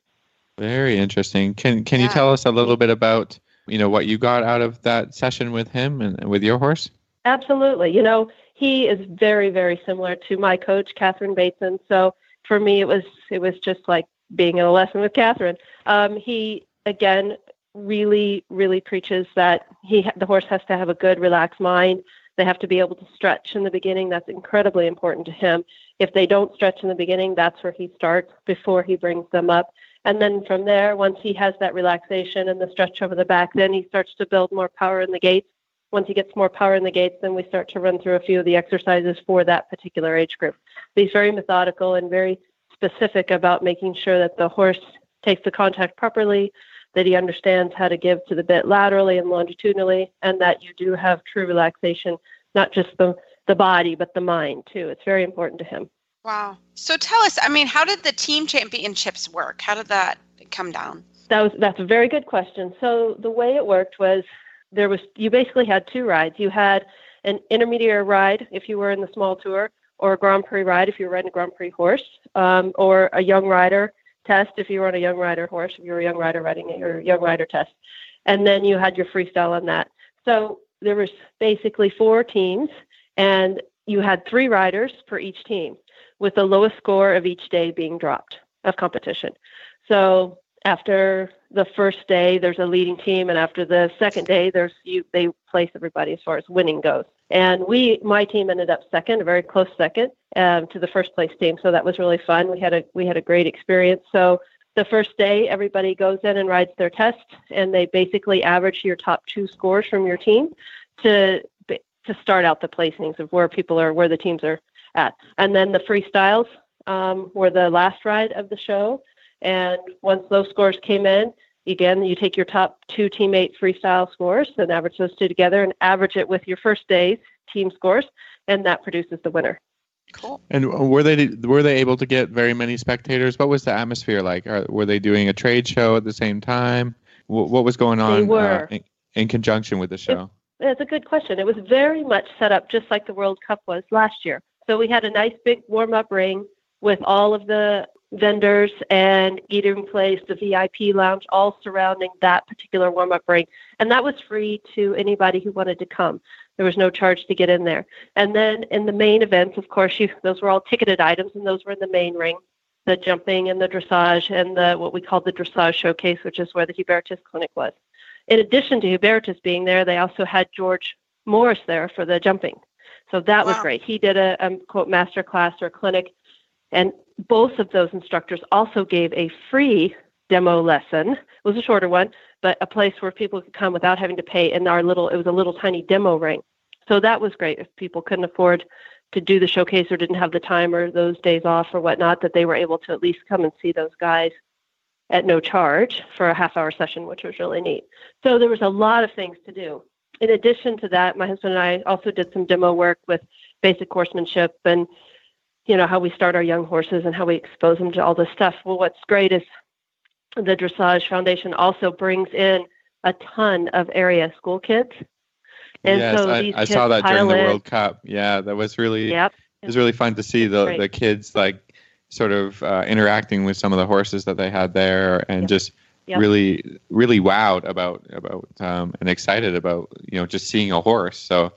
Very 0.59 0.97
interesting. 0.97 1.55
Can 1.55 1.85
Can 1.85 2.01
you 2.01 2.09
tell 2.09 2.33
us 2.33 2.47
a 2.47 2.51
little 2.51 2.77
bit 2.77 2.91
about 2.91 3.39
you 3.67 3.79
know 3.79 3.89
what 3.89 4.07
you 4.07 4.17
got 4.17 4.43
out 4.43 4.63
of 4.63 4.81
that 4.83 5.15
session 5.15 5.53
with 5.53 5.69
him 5.69 6.01
and 6.01 6.25
with 6.25 6.43
your 6.43 6.59
horse? 6.59 6.91
Absolutely. 7.25 7.91
You 7.91 8.03
know, 8.03 8.31
he 8.55 8.87
is 8.87 9.07
very, 9.11 9.51
very 9.51 9.81
similar 9.85 10.17
to 10.29 10.39
my 10.39 10.57
coach, 10.57 10.95
Katherine 10.95 11.35
Bateson. 11.35 11.79
So 11.89 12.15
for 12.45 12.59
me, 12.59 12.81
it 12.81 12.89
was 12.89 13.03
it 13.31 13.41
was 13.41 13.59
just 13.59 13.81
like 13.87 14.07
being 14.35 14.59
in 14.59 14.65
a 14.65 14.73
lesson 14.73 15.01
with 15.03 15.13
Katherine. 15.13 15.57
Um, 15.85 16.17
he 16.17 16.67
again 16.87 17.37
really, 17.75 18.45
really 18.49 18.81
preaches 18.81 19.27
that 19.35 19.67
he 19.85 20.11
the 20.17 20.25
horse 20.25 20.47
has 20.49 20.63
to 20.69 20.79
have 20.79 20.89
a 20.89 20.95
good, 20.95 21.21
relaxed 21.21 21.61
mind. 21.61 22.03
They 22.37 22.45
have 22.45 22.59
to 22.61 22.67
be 22.67 22.79
able 22.79 22.97
to 22.97 23.07
stretch 23.15 23.57
in 23.57 23.65
the 23.65 23.71
beginning. 23.71 24.09
That's 24.09 24.29
incredibly 24.29 24.87
important 24.87 25.27
to 25.27 25.33
him. 25.33 25.65
If 25.99 26.13
they 26.13 26.27
don't 26.27 26.55
stretch 26.55 26.83
in 26.83 26.89
the 26.89 26.95
beginning, 26.95 27.35
that's 27.35 27.63
where 27.63 27.73
he 27.73 27.91
starts 27.97 28.33
before 28.47 28.83
he 28.83 28.97
brings 28.97 29.27
them 29.33 29.51
up. 29.51 29.73
And 30.07 30.23
then 30.23 30.45
from 30.47 30.65
there, 30.65 30.97
once 30.97 31.19
he 31.21 31.35
has 31.35 31.53
that 31.61 31.75
relaxation 31.75 32.49
and 32.49 32.59
the 32.59 32.71
stretch 32.71 33.03
over 33.03 33.15
the 33.15 33.25
back, 33.25 33.51
then 33.55 33.73
he 33.73 33.85
starts 33.89 34.15
to 34.15 34.27
build 34.27 34.51
more 34.53 34.71
power 34.71 35.03
in 35.03 35.11
the 35.11 35.21
gaits 35.21 35.49
once 35.93 36.07
he 36.09 36.15
gets 36.15 36.35
more 36.35 36.49
power 36.49 36.75
in 36.75 36.85
the 36.85 36.91
gaits, 36.91 37.17
then 37.23 37.35
we 37.35 37.45
start 37.45 37.69
to 37.71 37.81
run 37.81 37.99
through 37.99 38.17
a 38.17 38.21
few 38.21 38.39
of 38.39 38.45
the 38.45 38.57
exercises 38.57 39.17
for 39.27 39.45
that 39.45 39.71
particular 39.71 40.17
age 40.17 40.37
group. 40.39 40.57
But 40.95 41.05
he's 41.05 41.13
very 41.13 41.31
methodical 41.31 41.95
and 41.95 42.11
very 42.11 42.39
specific 42.73 43.31
about 43.31 43.65
making 43.65 43.95
sure 43.95 44.19
that 44.19 44.37
the 44.37 44.49
horse 44.49 44.81
takes 45.25 45.43
the 45.45 45.51
contact 45.51 45.97
properly, 45.97 46.53
that 46.95 47.07
he 47.07 47.15
understands 47.15 47.73
how 47.75 47.89
to 47.89 47.97
give 47.97 48.19
to 48.27 48.35
the 48.35 48.45
bit 48.45 48.67
laterally 48.67 49.19
and 49.19 49.31
longitudinally, 49.31 50.13
and 50.23 50.41
that 50.41 50.63
you 50.63 50.73
do 50.77 50.93
have 50.93 51.25
true 51.25 51.47
relaxation, 51.47 52.17
not 52.55 52.73
just 52.73 52.91
the, 52.99 53.15
the 53.47 53.55
body, 53.55 53.95
but 53.95 54.13
the 54.15 54.21
mind 54.21 54.65
too. 54.73 54.89
It's 54.89 55.05
very 55.05 55.23
important 55.23 55.59
to 55.61 55.65
him. 55.65 55.89
Wow. 56.27 56.59
So 56.75 56.97
tell 56.97 57.23
us, 57.23 57.39
I 57.41 57.49
mean, 57.49 57.69
how 57.69 57.85
did 57.85 58.03
the 58.03 58.11
team 58.11 58.49
championships 58.49 59.29
work? 59.29 59.63
How 59.63 59.77
did 59.77 59.87
that 59.87 60.19
come 60.51 60.73
down? 60.73 61.05
That 61.29 61.41
was 61.41 61.53
that's 61.61 61.79
a 61.79 61.85
very 61.85 62.09
good 62.09 62.27
question. 62.27 62.75
So 62.81 63.15
the 63.21 63.31
way 63.31 63.55
it 63.55 63.65
worked 63.65 64.01
was 64.01 64.25
there 64.73 64.89
was 64.89 64.99
you 65.15 65.31
basically 65.31 65.67
had 65.67 65.87
two 65.93 66.05
rides. 66.05 66.35
You 66.39 66.51
had 66.51 66.85
an 67.23 67.39
intermediate 67.49 68.05
ride 68.05 68.49
if 68.51 68.69
you 68.69 68.77
were 68.77 68.91
in 68.91 69.01
the 69.01 69.09
small 69.13 69.37
tour, 69.37 69.71
or 69.99 70.15
a 70.15 70.17
Grand 70.17 70.45
Prix 70.47 70.65
ride 70.65 70.89
if 70.89 70.99
you 70.99 71.07
were 71.07 71.13
riding 71.13 71.29
a 71.29 71.33
Grand 71.33 71.55
Prix 71.55 71.71
horse, 71.71 72.03
um, 72.35 72.73
or 72.75 73.09
a 73.13 73.21
young 73.21 73.47
rider 73.47 73.93
test 74.27 74.51
if 74.57 74.69
you 74.69 74.81
were 74.81 74.89
on 74.89 74.97
a 74.97 74.99
young 74.99 75.17
rider 75.17 75.47
horse, 75.47 75.75
if 75.79 75.85
you 75.85 75.93
were 75.93 76.01
a 76.01 76.05
young 76.05 76.17
rider 76.17 76.43
riding 76.43 76.69
your 76.77 77.01
young 77.01 77.21
rider 77.21 77.47
test, 77.47 77.71
and 78.25 78.45
then 78.45 78.65
you 78.65 78.79
had 78.79 78.97
your 78.97 79.07
freestyle 79.07 79.51
on 79.51 79.65
that. 79.67 79.91
So 80.25 80.59
there 80.83 80.97
was 80.97 81.11
basically 81.39 81.91
four 81.97 82.25
teams, 82.25 82.69
and 83.17 83.63
you 83.87 84.01
had 84.01 84.27
three 84.27 84.49
riders 84.49 84.93
for 85.09 85.21
each 85.21 85.43
team, 85.45 85.77
with 86.19 86.35
the 86.35 86.45
lowest 86.45 86.77
score 86.77 87.15
of 87.15 87.27
each 87.27 87.49
day 87.49 87.71
being 87.71 87.99
dropped 87.99 88.39
of 88.65 88.77
competition. 88.77 89.33
So 89.89 90.39
after 90.65 91.31
the 91.53 91.65
first 91.77 92.09
day, 92.09 92.39
there's 92.39 92.59
a 92.59 92.67
leading 92.67 92.97
team, 92.97 93.31
and 93.31 93.39
after 93.39 93.65
the 93.65 93.91
second 93.99 94.27
day, 94.27 94.51
there's 94.51 94.73
you. 94.83 95.05
They 95.13 95.29
place 95.49 95.71
everybody 95.75 96.13
as 96.13 96.19
far 96.25 96.37
as 96.39 96.49
winning 96.49 96.81
goes. 96.81 97.05
And 97.31 97.65
we, 97.67 98.01
my 98.03 98.25
team, 98.25 98.51
ended 98.51 98.71
up 98.71 98.81
second, 98.91 99.21
a 99.21 99.25
very 99.25 99.43
close 99.43 99.69
second 99.77 100.11
um, 100.35 100.67
to 100.69 100.81
the 100.81 100.89
first 100.89 101.15
place 101.15 101.31
team. 101.39 101.57
So 101.63 101.71
that 101.71 101.85
was 101.85 101.99
really 102.01 102.19
fun. 102.19 102.51
We 102.51 102.59
had 102.59 102.75
a 102.75 102.85
we 102.95 103.07
had 103.07 103.17
a 103.17 103.21
great 103.21 103.47
experience. 103.47 104.03
So 104.11 104.41
the 104.75 104.85
first 104.85 105.17
day, 105.17 105.49
everybody 105.49 105.95
goes 105.95 106.19
in 106.25 106.37
and 106.37 106.49
rides 106.49 106.73
their 106.77 106.91
test, 106.91 107.25
and 107.51 107.73
they 107.73 107.87
basically 107.87 108.43
average 108.43 108.85
your 108.85 108.97
top 108.97 109.25
two 109.27 109.47
scores 109.47 109.87
from 109.87 110.07
your 110.07 110.17
team 110.17 110.49
to 111.03 111.43
to 111.69 112.15
start 112.23 112.45
out 112.45 112.61
the 112.61 112.69
placings 112.69 113.19
of 113.19 113.31
where 113.33 113.49
people 113.49 113.81
are, 113.81 113.93
where 113.93 114.09
the 114.09 114.17
teams 114.17 114.43
are 114.45 114.61
at. 114.97 115.15
And 115.39 115.55
then 115.55 115.73
the 115.73 115.81
freestyles 115.81 116.47
um, 116.87 117.31
were 117.35 117.51
the 117.51 117.71
last 117.71 118.05
ride 118.05 118.33
of 118.33 118.49
the 118.49 118.57
show. 118.57 119.03
And 119.43 119.79
once 120.03 120.25
those 120.31 120.49
scores 120.51 120.79
came 120.83 121.07
in, 121.07 121.33
again, 121.67 122.03
you 122.03 122.17
take 122.17 122.37
your 122.37 122.47
top 122.47 122.79
two 122.89 123.09
teammate 123.11 123.53
freestyle 123.61 124.11
scores 124.11 124.51
and 124.57 124.73
average 124.73 124.99
those 124.99 125.15
two 125.17 125.29
together 125.29 125.63
and 125.63 125.75
average 125.81 126.17
it 126.17 126.29
with 126.29 126.47
your 126.47 126.57
first 126.57 126.89
day's 126.89 127.19
team 127.53 127.71
scores, 127.71 128.07
and 128.49 128.65
that 128.67 128.83
produces 128.83 129.19
the 129.23 129.31
winner. 129.31 129.61
Cool. 130.13 130.41
And 130.51 130.67
were 130.91 131.03
they 131.03 131.27
were 131.27 131.63
they 131.63 131.77
able 131.77 131.97
to 131.97 132.07
get 132.07 132.31
very 132.31 132.55
many 132.55 132.77
spectators? 132.77 133.39
What 133.39 133.49
was 133.49 133.65
the 133.65 133.73
atmosphere 133.73 134.23
like? 134.23 134.47
Are, 134.47 134.65
were 134.69 134.87
they 134.87 134.99
doing 134.99 135.29
a 135.29 135.33
trade 135.33 135.67
show 135.67 135.97
at 135.97 136.05
the 136.05 136.13
same 136.13 136.41
time? 136.41 136.95
What, 137.27 137.51
what 137.51 137.65
was 137.65 137.77
going 137.77 138.01
on 138.01 138.27
were. 138.29 138.63
Uh, 138.63 138.67
in, 138.71 138.85
in 139.17 139.29
conjunction 139.29 139.79
with 139.79 139.91
the 139.91 139.99
show? 139.99 140.31
That's 140.61 140.81
a 140.81 140.85
good 140.85 141.05
question. 141.05 141.39
It 141.39 141.47
was 141.47 141.57
very 141.69 142.05
much 142.05 142.27
set 142.39 142.53
up 142.53 142.71
just 142.71 142.87
like 142.91 143.07
the 143.07 143.15
World 143.15 143.39
Cup 143.47 143.61
was 143.67 143.83
last 143.91 144.25
year. 144.25 144.43
So 144.67 144.79
we 144.79 144.89
had 144.89 145.05
a 145.05 145.11
nice 145.11 145.35
big 145.45 145.63
warm 145.69 145.95
up 145.95 146.11
ring 146.11 146.47
with 146.81 146.99
all 147.03 147.35
of 147.35 147.47
the 147.47 147.89
vendors 148.13 148.73
and 148.91 149.41
eating 149.49 149.87
place, 149.87 150.21
the 150.29 150.35
VIP 150.35 150.95
lounge, 150.95 151.25
all 151.31 151.59
surrounding 151.63 152.11
that 152.21 152.47
particular 152.47 152.91
warm 152.91 153.13
up 153.13 153.23
ring. 153.29 153.47
And 153.79 153.91
that 153.91 154.05
was 154.05 154.15
free 154.29 154.63
to 154.75 154.95
anybody 154.95 155.41
who 155.41 155.53
wanted 155.53 155.79
to 155.81 155.87
come. 155.87 156.21
There 156.57 156.67
was 156.67 156.77
no 156.77 156.91
charge 156.91 157.27
to 157.27 157.35
get 157.35 157.51
in 157.51 157.65
there. 157.65 157.87
And 158.15 158.35
then 158.35 158.65
in 158.65 158.87
the 158.87 158.93
main 158.93 159.23
events, 159.23 159.59
of 159.59 159.69
course, 159.69 159.99
you, 160.01 160.09
those 160.23 160.41
were 160.41 160.49
all 160.49 160.61
ticketed 160.61 161.01
items, 161.01 161.33
and 161.35 161.47
those 161.47 161.65
were 161.65 161.73
in 161.73 161.81
the 161.81 161.89
main 161.89 162.15
ring 162.15 162.39
the 162.87 162.97
jumping 162.97 163.51
and 163.51 163.61
the 163.61 163.69
dressage 163.69 164.31
and 164.31 164.57
the 164.57 164.77
what 164.79 164.95
we 164.95 165.01
call 165.01 165.21
the 165.21 165.33
dressage 165.33 165.75
showcase, 165.75 166.21
which 166.23 166.39
is 166.39 166.55
where 166.55 166.67
the 166.67 166.73
Hubertus 166.73 167.19
Clinic 167.25 167.51
was. 167.55 167.73
In 168.29 168.41
addition 168.41 168.81
to 168.81 168.87
Hubertus 168.87 169.43
being 169.43 169.65
there, 169.65 169.85
they 169.85 169.99
also 169.99 170.25
had 170.25 170.49
George 170.57 170.97
Morris 171.27 171.59
there 171.67 171.89
for 171.89 172.05
the 172.05 172.21
jumping. 172.21 172.59
So 173.11 173.21
that 173.21 173.47
wow. 173.47 173.53
was 173.53 173.61
great. 173.61 173.83
He 173.83 173.99
did 173.99 174.17
a, 174.17 174.37
a 174.45 174.57
quote 174.57 174.89
master 174.89 175.23
class 175.23 175.55
or 175.61 175.71
clinic, 175.71 176.15
and 176.73 176.93
both 177.29 177.59
of 177.59 177.71
those 177.71 177.91
instructors 177.93 178.41
also 178.53 178.85
gave 178.85 179.13
a 179.13 179.31
free 179.51 179.95
demo 180.29 180.61
lesson. 180.61 181.11
It 181.11 181.19
was 181.45 181.57
a 181.57 181.63
shorter 181.63 181.89
one, 181.89 182.11
but 182.43 182.59
a 182.61 182.67
place 182.67 182.95
where 183.01 183.13
people 183.13 183.41
could 183.41 183.53
come 183.53 183.73
without 183.73 183.99
having 183.99 184.17
to 184.17 184.23
pay. 184.23 184.53
In 184.53 184.67
our 184.67 184.83
little, 184.83 185.09
it 185.09 185.17
was 185.17 185.27
a 185.27 185.33
little 185.33 185.55
tiny 185.55 185.83
demo 185.83 186.17
ring. 186.17 186.43
So 186.89 187.01
that 187.01 187.21
was 187.21 187.35
great. 187.35 187.59
If 187.59 187.69
people 187.77 188.03
couldn't 188.03 188.25
afford 188.25 188.65
to 189.13 189.21
do 189.21 189.39
the 189.39 189.47
showcase 189.47 189.91
or 189.91 189.97
didn't 189.97 190.17
have 190.17 190.33
the 190.33 190.41
time 190.41 190.75
or 190.75 190.91
those 190.91 191.19
days 191.21 191.43
off 191.45 191.69
or 191.73 191.81
whatnot, 191.81 192.21
that 192.21 192.33
they 192.35 192.45
were 192.45 192.55
able 192.55 192.79
to 192.79 192.93
at 192.93 193.03
least 193.03 193.21
come 193.29 193.45
and 193.45 193.53
see 193.63 193.73
those 193.73 193.95
guys 194.01 194.33
at 195.11 195.25
no 195.25 195.39
charge 195.41 196.03
for 196.17 196.29
a 196.29 196.35
half 196.35 196.57
hour 196.57 196.73
session, 196.73 197.07
which 197.07 197.23
was 197.23 197.39
really 197.39 197.61
neat. 197.61 197.85
So 198.25 198.39
there 198.39 198.49
was 198.49 198.63
a 198.63 198.69
lot 198.69 199.05
of 199.05 199.13
things 199.13 199.37
to 199.47 199.53
do. 199.53 199.83
In 200.21 200.31
addition 200.31 200.79
to 200.79 200.89
that, 200.89 201.17
my 201.17 201.27
husband 201.27 201.55
and 201.55 201.63
I 201.63 201.83
also 201.87 202.11
did 202.11 202.33
some 202.33 202.47
demo 202.47 202.73
work 202.73 202.99
with 203.07 203.21
basic 203.63 203.93
horsemanship 203.93 204.59
and 204.65 204.87
you 205.67 205.77
know 205.77 205.87
how 205.87 205.99
we 205.99 206.11
start 206.11 206.37
our 206.37 206.43
young 206.43 206.65
horses 206.65 207.05
and 207.05 207.15
how 207.15 207.25
we 207.25 207.35
expose 207.35 207.79
them 207.79 207.93
to 207.93 208.05
all 208.05 208.15
this 208.15 208.29
stuff. 208.33 208.55
Well, 208.65 208.79
what's 208.79 209.01
great 209.09 209.33
is 209.33 209.43
the 210.37 210.57
Dressage 210.57 211.09
Foundation 211.09 211.55
also 211.55 211.91
brings 211.91 212.29
in 212.33 212.67
a 213.05 213.13
ton 213.13 213.69
of 213.69 213.91
area 213.93 214.33
school 214.37 214.59
kids. 214.59 214.91
And 215.85 216.01
yes, 216.01 216.19
so 216.19 216.31
I, 216.31 216.53
I 216.57 216.65
saw 216.65 216.89
that 216.89 217.05
during 217.05 217.29
the 217.29 217.35
World 217.35 217.65
Cup. 217.65 218.01
Yeah, 218.05 218.41
that 218.41 218.57
was 218.57 218.79
really 218.79 219.11
yep. 219.11 219.33
it 219.63 219.67
was 219.67 219.77
really 219.77 219.93
fun 219.93 220.15
to 220.15 220.23
see 220.23 220.47
the 220.47 220.77
the 220.77 220.89
kids 220.89 221.35
like 221.35 221.75
sort 222.09 222.33
of 222.33 222.63
uh, 222.63 222.85
interacting 222.87 223.45
with 223.45 223.57
some 223.57 223.73
of 223.73 223.79
the 223.79 223.87
horses 223.87 224.25
that 224.25 224.37
they 224.37 224.51
had 224.51 224.73
there 224.75 225.25
and 225.31 225.43
yep. 225.43 225.49
just 225.49 225.73
yep. 226.07 226.21
really 226.21 226.79
really 226.91 227.21
wowed 227.21 227.65
about 227.65 228.05
about 228.11 228.49
um, 228.61 228.95
and 229.01 229.09
excited 229.09 229.55
about 229.55 229.91
you 230.11 230.19
know 230.19 230.27
just 230.27 230.49
seeing 230.49 230.73
a 230.73 230.81
horse. 230.81 231.19
So 231.19 231.53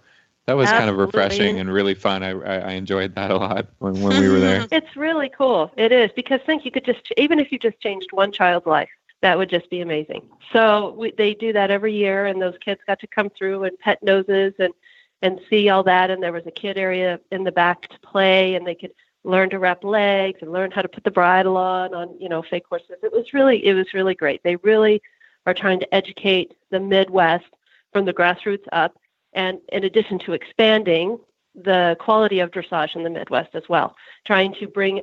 that 0.45 0.57
was 0.57 0.67
Absolutely. 0.67 0.79
kind 0.79 0.89
of 0.89 1.05
refreshing 1.05 1.59
and 1.59 1.71
really 1.71 1.93
fun. 1.93 2.23
I, 2.23 2.31
I 2.31 2.71
enjoyed 2.71 3.13
that 3.13 3.29
a 3.29 3.37
lot 3.37 3.67
when, 3.77 4.01
when 4.01 4.19
we 4.19 4.29
were 4.29 4.39
there. 4.39 4.65
It's 4.71 4.95
really 4.95 5.29
cool. 5.29 5.71
It 5.77 5.91
is 5.91 6.09
because 6.15 6.39
think 6.45 6.65
you 6.65 6.71
could 6.71 6.85
just 6.85 7.01
even 7.17 7.39
if 7.39 7.51
you 7.51 7.59
just 7.59 7.79
changed 7.79 8.11
one 8.11 8.31
child's 8.31 8.65
life, 8.65 8.89
that 9.21 9.37
would 9.37 9.49
just 9.49 9.69
be 9.69 9.81
amazing. 9.81 10.27
So 10.51 10.95
we, 10.97 11.11
they 11.11 11.33
do 11.33 11.53
that 11.53 11.69
every 11.69 11.93
year, 11.93 12.25
and 12.25 12.41
those 12.41 12.55
kids 12.59 12.81
got 12.87 12.99
to 12.99 13.07
come 13.07 13.29
through 13.29 13.65
and 13.65 13.77
pet 13.79 14.01
noses 14.01 14.53
and 14.59 14.73
and 15.21 15.39
see 15.49 15.69
all 15.69 15.83
that. 15.83 16.09
And 16.09 16.23
there 16.23 16.33
was 16.33 16.47
a 16.47 16.51
kid 16.51 16.77
area 16.77 17.19
in 17.31 17.43
the 17.43 17.51
back 17.51 17.87
to 17.89 17.99
play, 17.99 18.55
and 18.55 18.65
they 18.65 18.75
could 18.75 18.93
learn 19.23 19.49
to 19.49 19.59
wrap 19.59 19.83
legs 19.83 20.39
and 20.41 20.51
learn 20.51 20.71
how 20.71 20.81
to 20.81 20.87
put 20.87 21.03
the 21.03 21.11
bridle 21.11 21.57
on 21.57 21.93
on 21.93 22.15
you 22.19 22.29
know 22.29 22.41
fake 22.41 22.65
horses. 22.69 22.97
It 23.03 23.11
was 23.11 23.33
really 23.33 23.65
it 23.65 23.73
was 23.73 23.93
really 23.93 24.15
great. 24.15 24.41
They 24.43 24.55
really 24.57 25.01
are 25.45 25.53
trying 25.53 25.79
to 25.79 25.93
educate 25.93 26.53
the 26.69 26.79
Midwest 26.79 27.45
from 27.91 28.05
the 28.05 28.13
grassroots 28.13 28.67
up, 28.71 28.97
and 29.33 29.59
in 29.71 29.83
addition 29.83 30.19
to 30.19 30.33
expanding 30.33 31.19
the 31.55 31.97
quality 31.99 32.39
of 32.39 32.51
dressage 32.51 32.95
in 32.95 33.03
the 33.03 33.09
Midwest 33.09 33.49
as 33.53 33.63
well, 33.67 33.95
trying 34.25 34.53
to 34.55 34.67
bring 34.67 35.01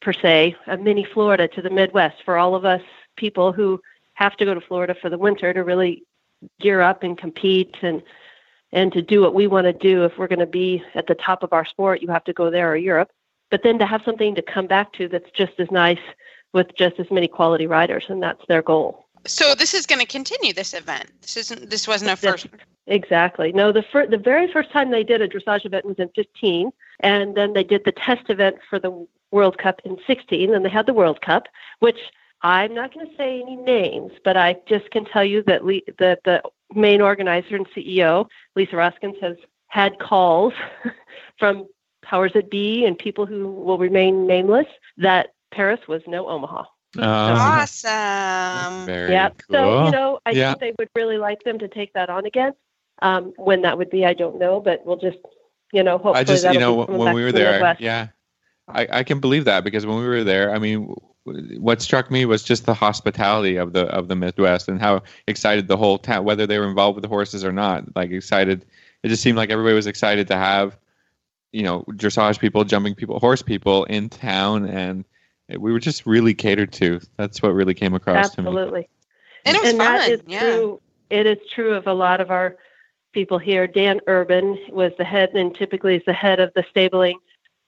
per 0.00 0.12
se 0.12 0.56
a 0.66 0.76
mini 0.76 1.04
Florida 1.04 1.48
to 1.48 1.62
the 1.62 1.70
Midwest 1.70 2.16
for 2.24 2.38
all 2.38 2.54
of 2.54 2.64
us 2.64 2.82
people 3.16 3.52
who 3.52 3.80
have 4.14 4.36
to 4.36 4.44
go 4.44 4.54
to 4.54 4.60
Florida 4.60 4.94
for 5.00 5.10
the 5.10 5.18
winter 5.18 5.52
to 5.52 5.64
really 5.64 6.02
gear 6.60 6.80
up 6.80 7.02
and 7.02 7.18
compete 7.18 7.76
and 7.82 8.02
and 8.72 8.92
to 8.92 9.02
do 9.02 9.20
what 9.20 9.34
we 9.34 9.46
want 9.46 9.64
to 9.64 9.72
do 9.72 10.04
if 10.04 10.16
we're 10.16 10.28
going 10.28 10.38
to 10.38 10.46
be 10.46 10.82
at 10.94 11.06
the 11.06 11.14
top 11.14 11.42
of 11.42 11.52
our 11.52 11.66
sport 11.66 12.00
you 12.00 12.08
have 12.08 12.24
to 12.24 12.32
go 12.32 12.50
there 12.50 12.70
or 12.70 12.76
Europe 12.76 13.10
but 13.50 13.62
then 13.62 13.78
to 13.78 13.86
have 13.86 14.02
something 14.04 14.34
to 14.34 14.42
come 14.42 14.66
back 14.66 14.92
to 14.94 15.08
that's 15.08 15.30
just 15.32 15.52
as 15.58 15.70
nice 15.70 15.98
with 16.52 16.68
just 16.76 16.98
as 16.98 17.10
many 17.10 17.28
quality 17.28 17.66
riders, 17.66 18.04
and 18.08 18.22
that's 18.22 18.42
their 18.48 18.62
goal. 18.62 19.06
So 19.26 19.54
this 19.54 19.74
is 19.74 19.86
going 19.86 20.00
to 20.00 20.06
continue 20.06 20.52
this 20.52 20.72
event. 20.72 21.10
This 21.20 21.36
isn't. 21.36 21.70
This 21.70 21.86
wasn't 21.86 22.10
a 22.10 22.16
first. 22.16 22.46
Exactly. 22.86 23.52
No, 23.52 23.70
the 23.72 23.82
fir- 23.82 24.06
the 24.06 24.18
very 24.18 24.50
first 24.50 24.72
time 24.72 24.90
they 24.90 25.04
did 25.04 25.20
a 25.20 25.28
dressage 25.28 25.66
event 25.66 25.84
was 25.84 25.98
in 25.98 26.08
15, 26.14 26.70
and 27.00 27.36
then 27.36 27.52
they 27.52 27.62
did 27.62 27.84
the 27.84 27.92
test 27.92 28.30
event 28.30 28.56
for 28.68 28.78
the 28.78 29.06
World 29.30 29.58
Cup 29.58 29.80
in 29.84 29.98
16, 30.06 30.54
and 30.54 30.64
they 30.64 30.70
had 30.70 30.86
the 30.86 30.94
World 30.94 31.20
Cup, 31.20 31.44
which 31.80 31.98
I'm 32.42 32.74
not 32.74 32.94
going 32.94 33.06
to 33.06 33.16
say 33.16 33.42
any 33.42 33.56
names, 33.56 34.12
but 34.24 34.36
I 34.36 34.56
just 34.66 34.90
can 34.90 35.04
tell 35.04 35.24
you 35.24 35.42
that 35.44 35.64
Le- 35.64 35.92
that 35.98 36.20
the 36.24 36.42
main 36.74 37.00
organizer 37.00 37.56
and 37.56 37.68
CEO, 37.70 38.26
Lisa 38.56 38.72
Roskens, 38.72 39.20
has 39.20 39.36
had 39.68 39.98
calls 39.98 40.54
from 41.38 41.66
powers 42.02 42.32
that 42.34 42.50
be 42.50 42.84
and 42.84 42.98
people 42.98 43.26
who 43.26 43.50
will 43.50 43.78
remain 43.78 44.26
nameless 44.26 44.66
that 44.96 45.34
Paris 45.50 45.80
was 45.88 46.02
no 46.06 46.28
Omaha. 46.28 46.64
Oh, 46.98 47.02
awesome. 47.02 48.86
Very 48.86 49.12
yeah. 49.12 49.28
Cool. 49.30 49.56
So, 49.56 49.84
you 49.86 49.90
know, 49.92 50.20
I 50.26 50.30
yeah. 50.30 50.54
think 50.54 50.60
they 50.60 50.74
would 50.78 50.88
really 50.96 51.18
like 51.18 51.42
them 51.44 51.58
to 51.60 51.68
take 51.68 51.92
that 51.92 52.10
on 52.10 52.26
again. 52.26 52.52
Um, 53.02 53.32
when 53.36 53.62
that 53.62 53.78
would 53.78 53.90
be, 53.90 54.04
I 54.04 54.12
don't 54.12 54.38
know, 54.38 54.60
but 54.60 54.84
we'll 54.84 54.96
just, 54.96 55.18
you 55.72 55.82
know, 55.82 55.92
hopefully 55.98 56.18
I 56.18 56.24
just, 56.24 56.44
you 56.44 56.58
know, 56.58 56.84
when 56.84 57.14
we 57.14 57.22
were 57.22 57.32
there, 57.32 57.76
yeah, 57.78 58.08
I, 58.68 58.88
I 58.90 59.02
can 59.04 59.20
believe 59.20 59.44
that 59.46 59.64
because 59.64 59.86
when 59.86 59.98
we 59.98 60.06
were 60.06 60.24
there, 60.24 60.54
I 60.54 60.58
mean, 60.58 60.94
what 61.24 61.80
struck 61.80 62.10
me 62.10 62.24
was 62.24 62.42
just 62.42 62.66
the 62.66 62.74
hospitality 62.74 63.56
of 63.56 63.72
the 63.72 63.86
of 63.86 64.08
the 64.08 64.16
Midwest 64.16 64.68
and 64.68 64.80
how 64.80 65.02
excited 65.26 65.68
the 65.68 65.76
whole 65.76 65.98
town, 65.98 66.24
whether 66.24 66.46
they 66.46 66.58
were 66.58 66.68
involved 66.68 66.96
with 66.96 67.02
the 67.02 67.08
horses 67.08 67.44
or 67.44 67.52
not, 67.52 67.84
like 67.96 68.10
excited. 68.10 68.66
It 69.02 69.08
just 69.08 69.22
seemed 69.22 69.38
like 69.38 69.50
everybody 69.50 69.74
was 69.74 69.86
excited 69.86 70.28
to 70.28 70.36
have 70.36 70.76
you 71.52 71.62
know 71.62 71.84
dressage 71.90 72.38
people, 72.38 72.64
jumping 72.64 72.94
people, 72.94 73.18
horse 73.18 73.42
people 73.42 73.84
in 73.84 74.08
town, 74.08 74.66
and 74.66 75.04
we 75.48 75.72
were 75.72 75.80
just 75.80 76.06
really 76.06 76.34
catered 76.34 76.72
to. 76.74 77.00
That's 77.16 77.42
what 77.42 77.50
really 77.50 77.74
came 77.74 77.94
across 77.94 78.26
Absolutely. 78.26 78.42
to 78.42 78.52
me. 78.52 78.60
Absolutely, 78.60 78.88
and 79.44 79.56
it 79.56 79.62
was 79.62 79.70
and 79.70 79.78
fun. 79.78 79.94
That 79.94 80.10
is 80.10 80.22
yeah. 80.26 80.40
true. 80.40 80.80
It 81.10 81.26
is 81.26 81.38
true 81.52 81.74
of 81.74 81.86
a 81.86 81.94
lot 81.94 82.20
of 82.20 82.30
our 82.30 82.56
people 83.12 83.38
here. 83.38 83.66
Dan 83.66 84.00
Urban 84.06 84.58
was 84.70 84.92
the 84.96 85.04
head, 85.04 85.30
and 85.34 85.54
typically 85.54 85.96
is 85.96 86.04
the 86.06 86.12
head 86.12 86.40
of 86.40 86.52
the 86.54 86.64
stabling 86.70 87.18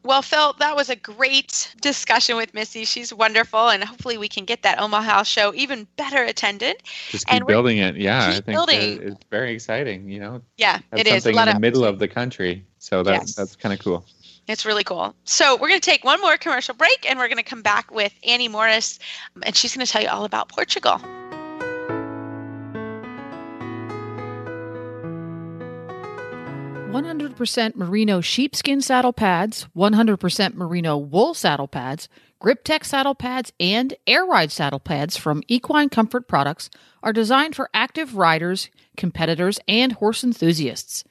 Well, 0.03 0.23
Phil, 0.23 0.55
that 0.59 0.75
was 0.77 0.89
a 0.89 0.97
great 0.97 1.75
discussion 1.83 2.37
with 2.37 2.55
Missy. 2.55 2.87
She's 2.87 3.13
wonderful, 3.13 3.69
and 3.69 3.85
hopefully 3.85 4.17
we 4.17 4.29
can 4.29 4.47
get 4.47 4.63
that 4.63 4.81
Omaha 4.81 5.25
show 5.25 5.53
even 5.55 5.87
better 5.97 6.23
attended. 6.23 6.77
Just 7.11 7.27
keep 7.27 7.37
And 7.37 7.47
building 7.47 7.79
it. 7.79 7.97
Yeah, 7.97 8.27
I 8.29 8.35
keep 8.35 8.45
think 8.47 8.57
building. 8.57 9.03
it's 9.03 9.25
very 9.31 9.53
exciting. 9.53 10.09
You 10.09 10.21
know, 10.21 10.43
Yeah, 10.57 10.79
it 10.93 11.07
is. 11.07 11.27
A 11.27 11.33
lot 11.33 11.49
in 11.49 11.53
the 11.53 11.57
of 11.57 11.61
middle 11.61 11.85
of 11.85 11.99
the 11.99 12.09
country, 12.09 12.65
so 12.79 13.03
that 13.03 13.13
Yes. 13.13 13.35
that's 13.35 13.55
kind 13.57 13.75
of 13.75 13.79
cool. 13.81 14.07
It's 14.49 14.65
really 14.65 14.85
cool. 14.85 15.15
So 15.25 15.55
we're 15.57 15.69
going 15.69 15.81
to 15.81 15.91
take 15.91 16.03
one 16.03 16.21
more 16.23 16.39
commercial 16.39 16.75
break, 16.75 17.07
and 17.09 17.19
we're 17.19 17.29
going 17.29 17.37
to 17.37 17.43
come 17.43 17.61
back 17.63 17.91
with 17.91 18.15
Annie 18.27 18.49
Morris, 18.49 18.99
and 19.43 19.55
she's 19.55 19.75
going 19.77 19.85
to 19.87 19.93
tell 19.93 20.03
you 20.03 20.09
all 20.09 20.25
about 20.25 20.49
Portugal. 20.49 20.99
100% 26.91 27.77
merino 27.77 28.21
sheepskin 28.21 28.81
saddle 28.81 29.13
pads, 29.13 29.69
100% 29.77 30.55
merino 30.55 30.97
wool 30.97 31.35
saddle 31.35 31.69
pads, 31.69 32.09
GripTech 32.43 32.85
saddle 32.85 33.15
pads, 33.15 33.53
and 33.61 33.95
Air 34.09 34.25
Ride 34.25 34.51
saddle 34.51 34.81
pads 34.81 35.17
from 35.17 35.45
Equine 35.47 35.89
Comfort 35.89 36.27
Products 36.27 36.69
are 37.01 37.13
designed 37.13 37.55
for 37.55 37.71
active 37.73 38.17
riders, 38.17 38.71
competitors, 38.97 39.61
and 39.69 39.93
horse 39.93 40.25
enthusiasts. 40.25 41.05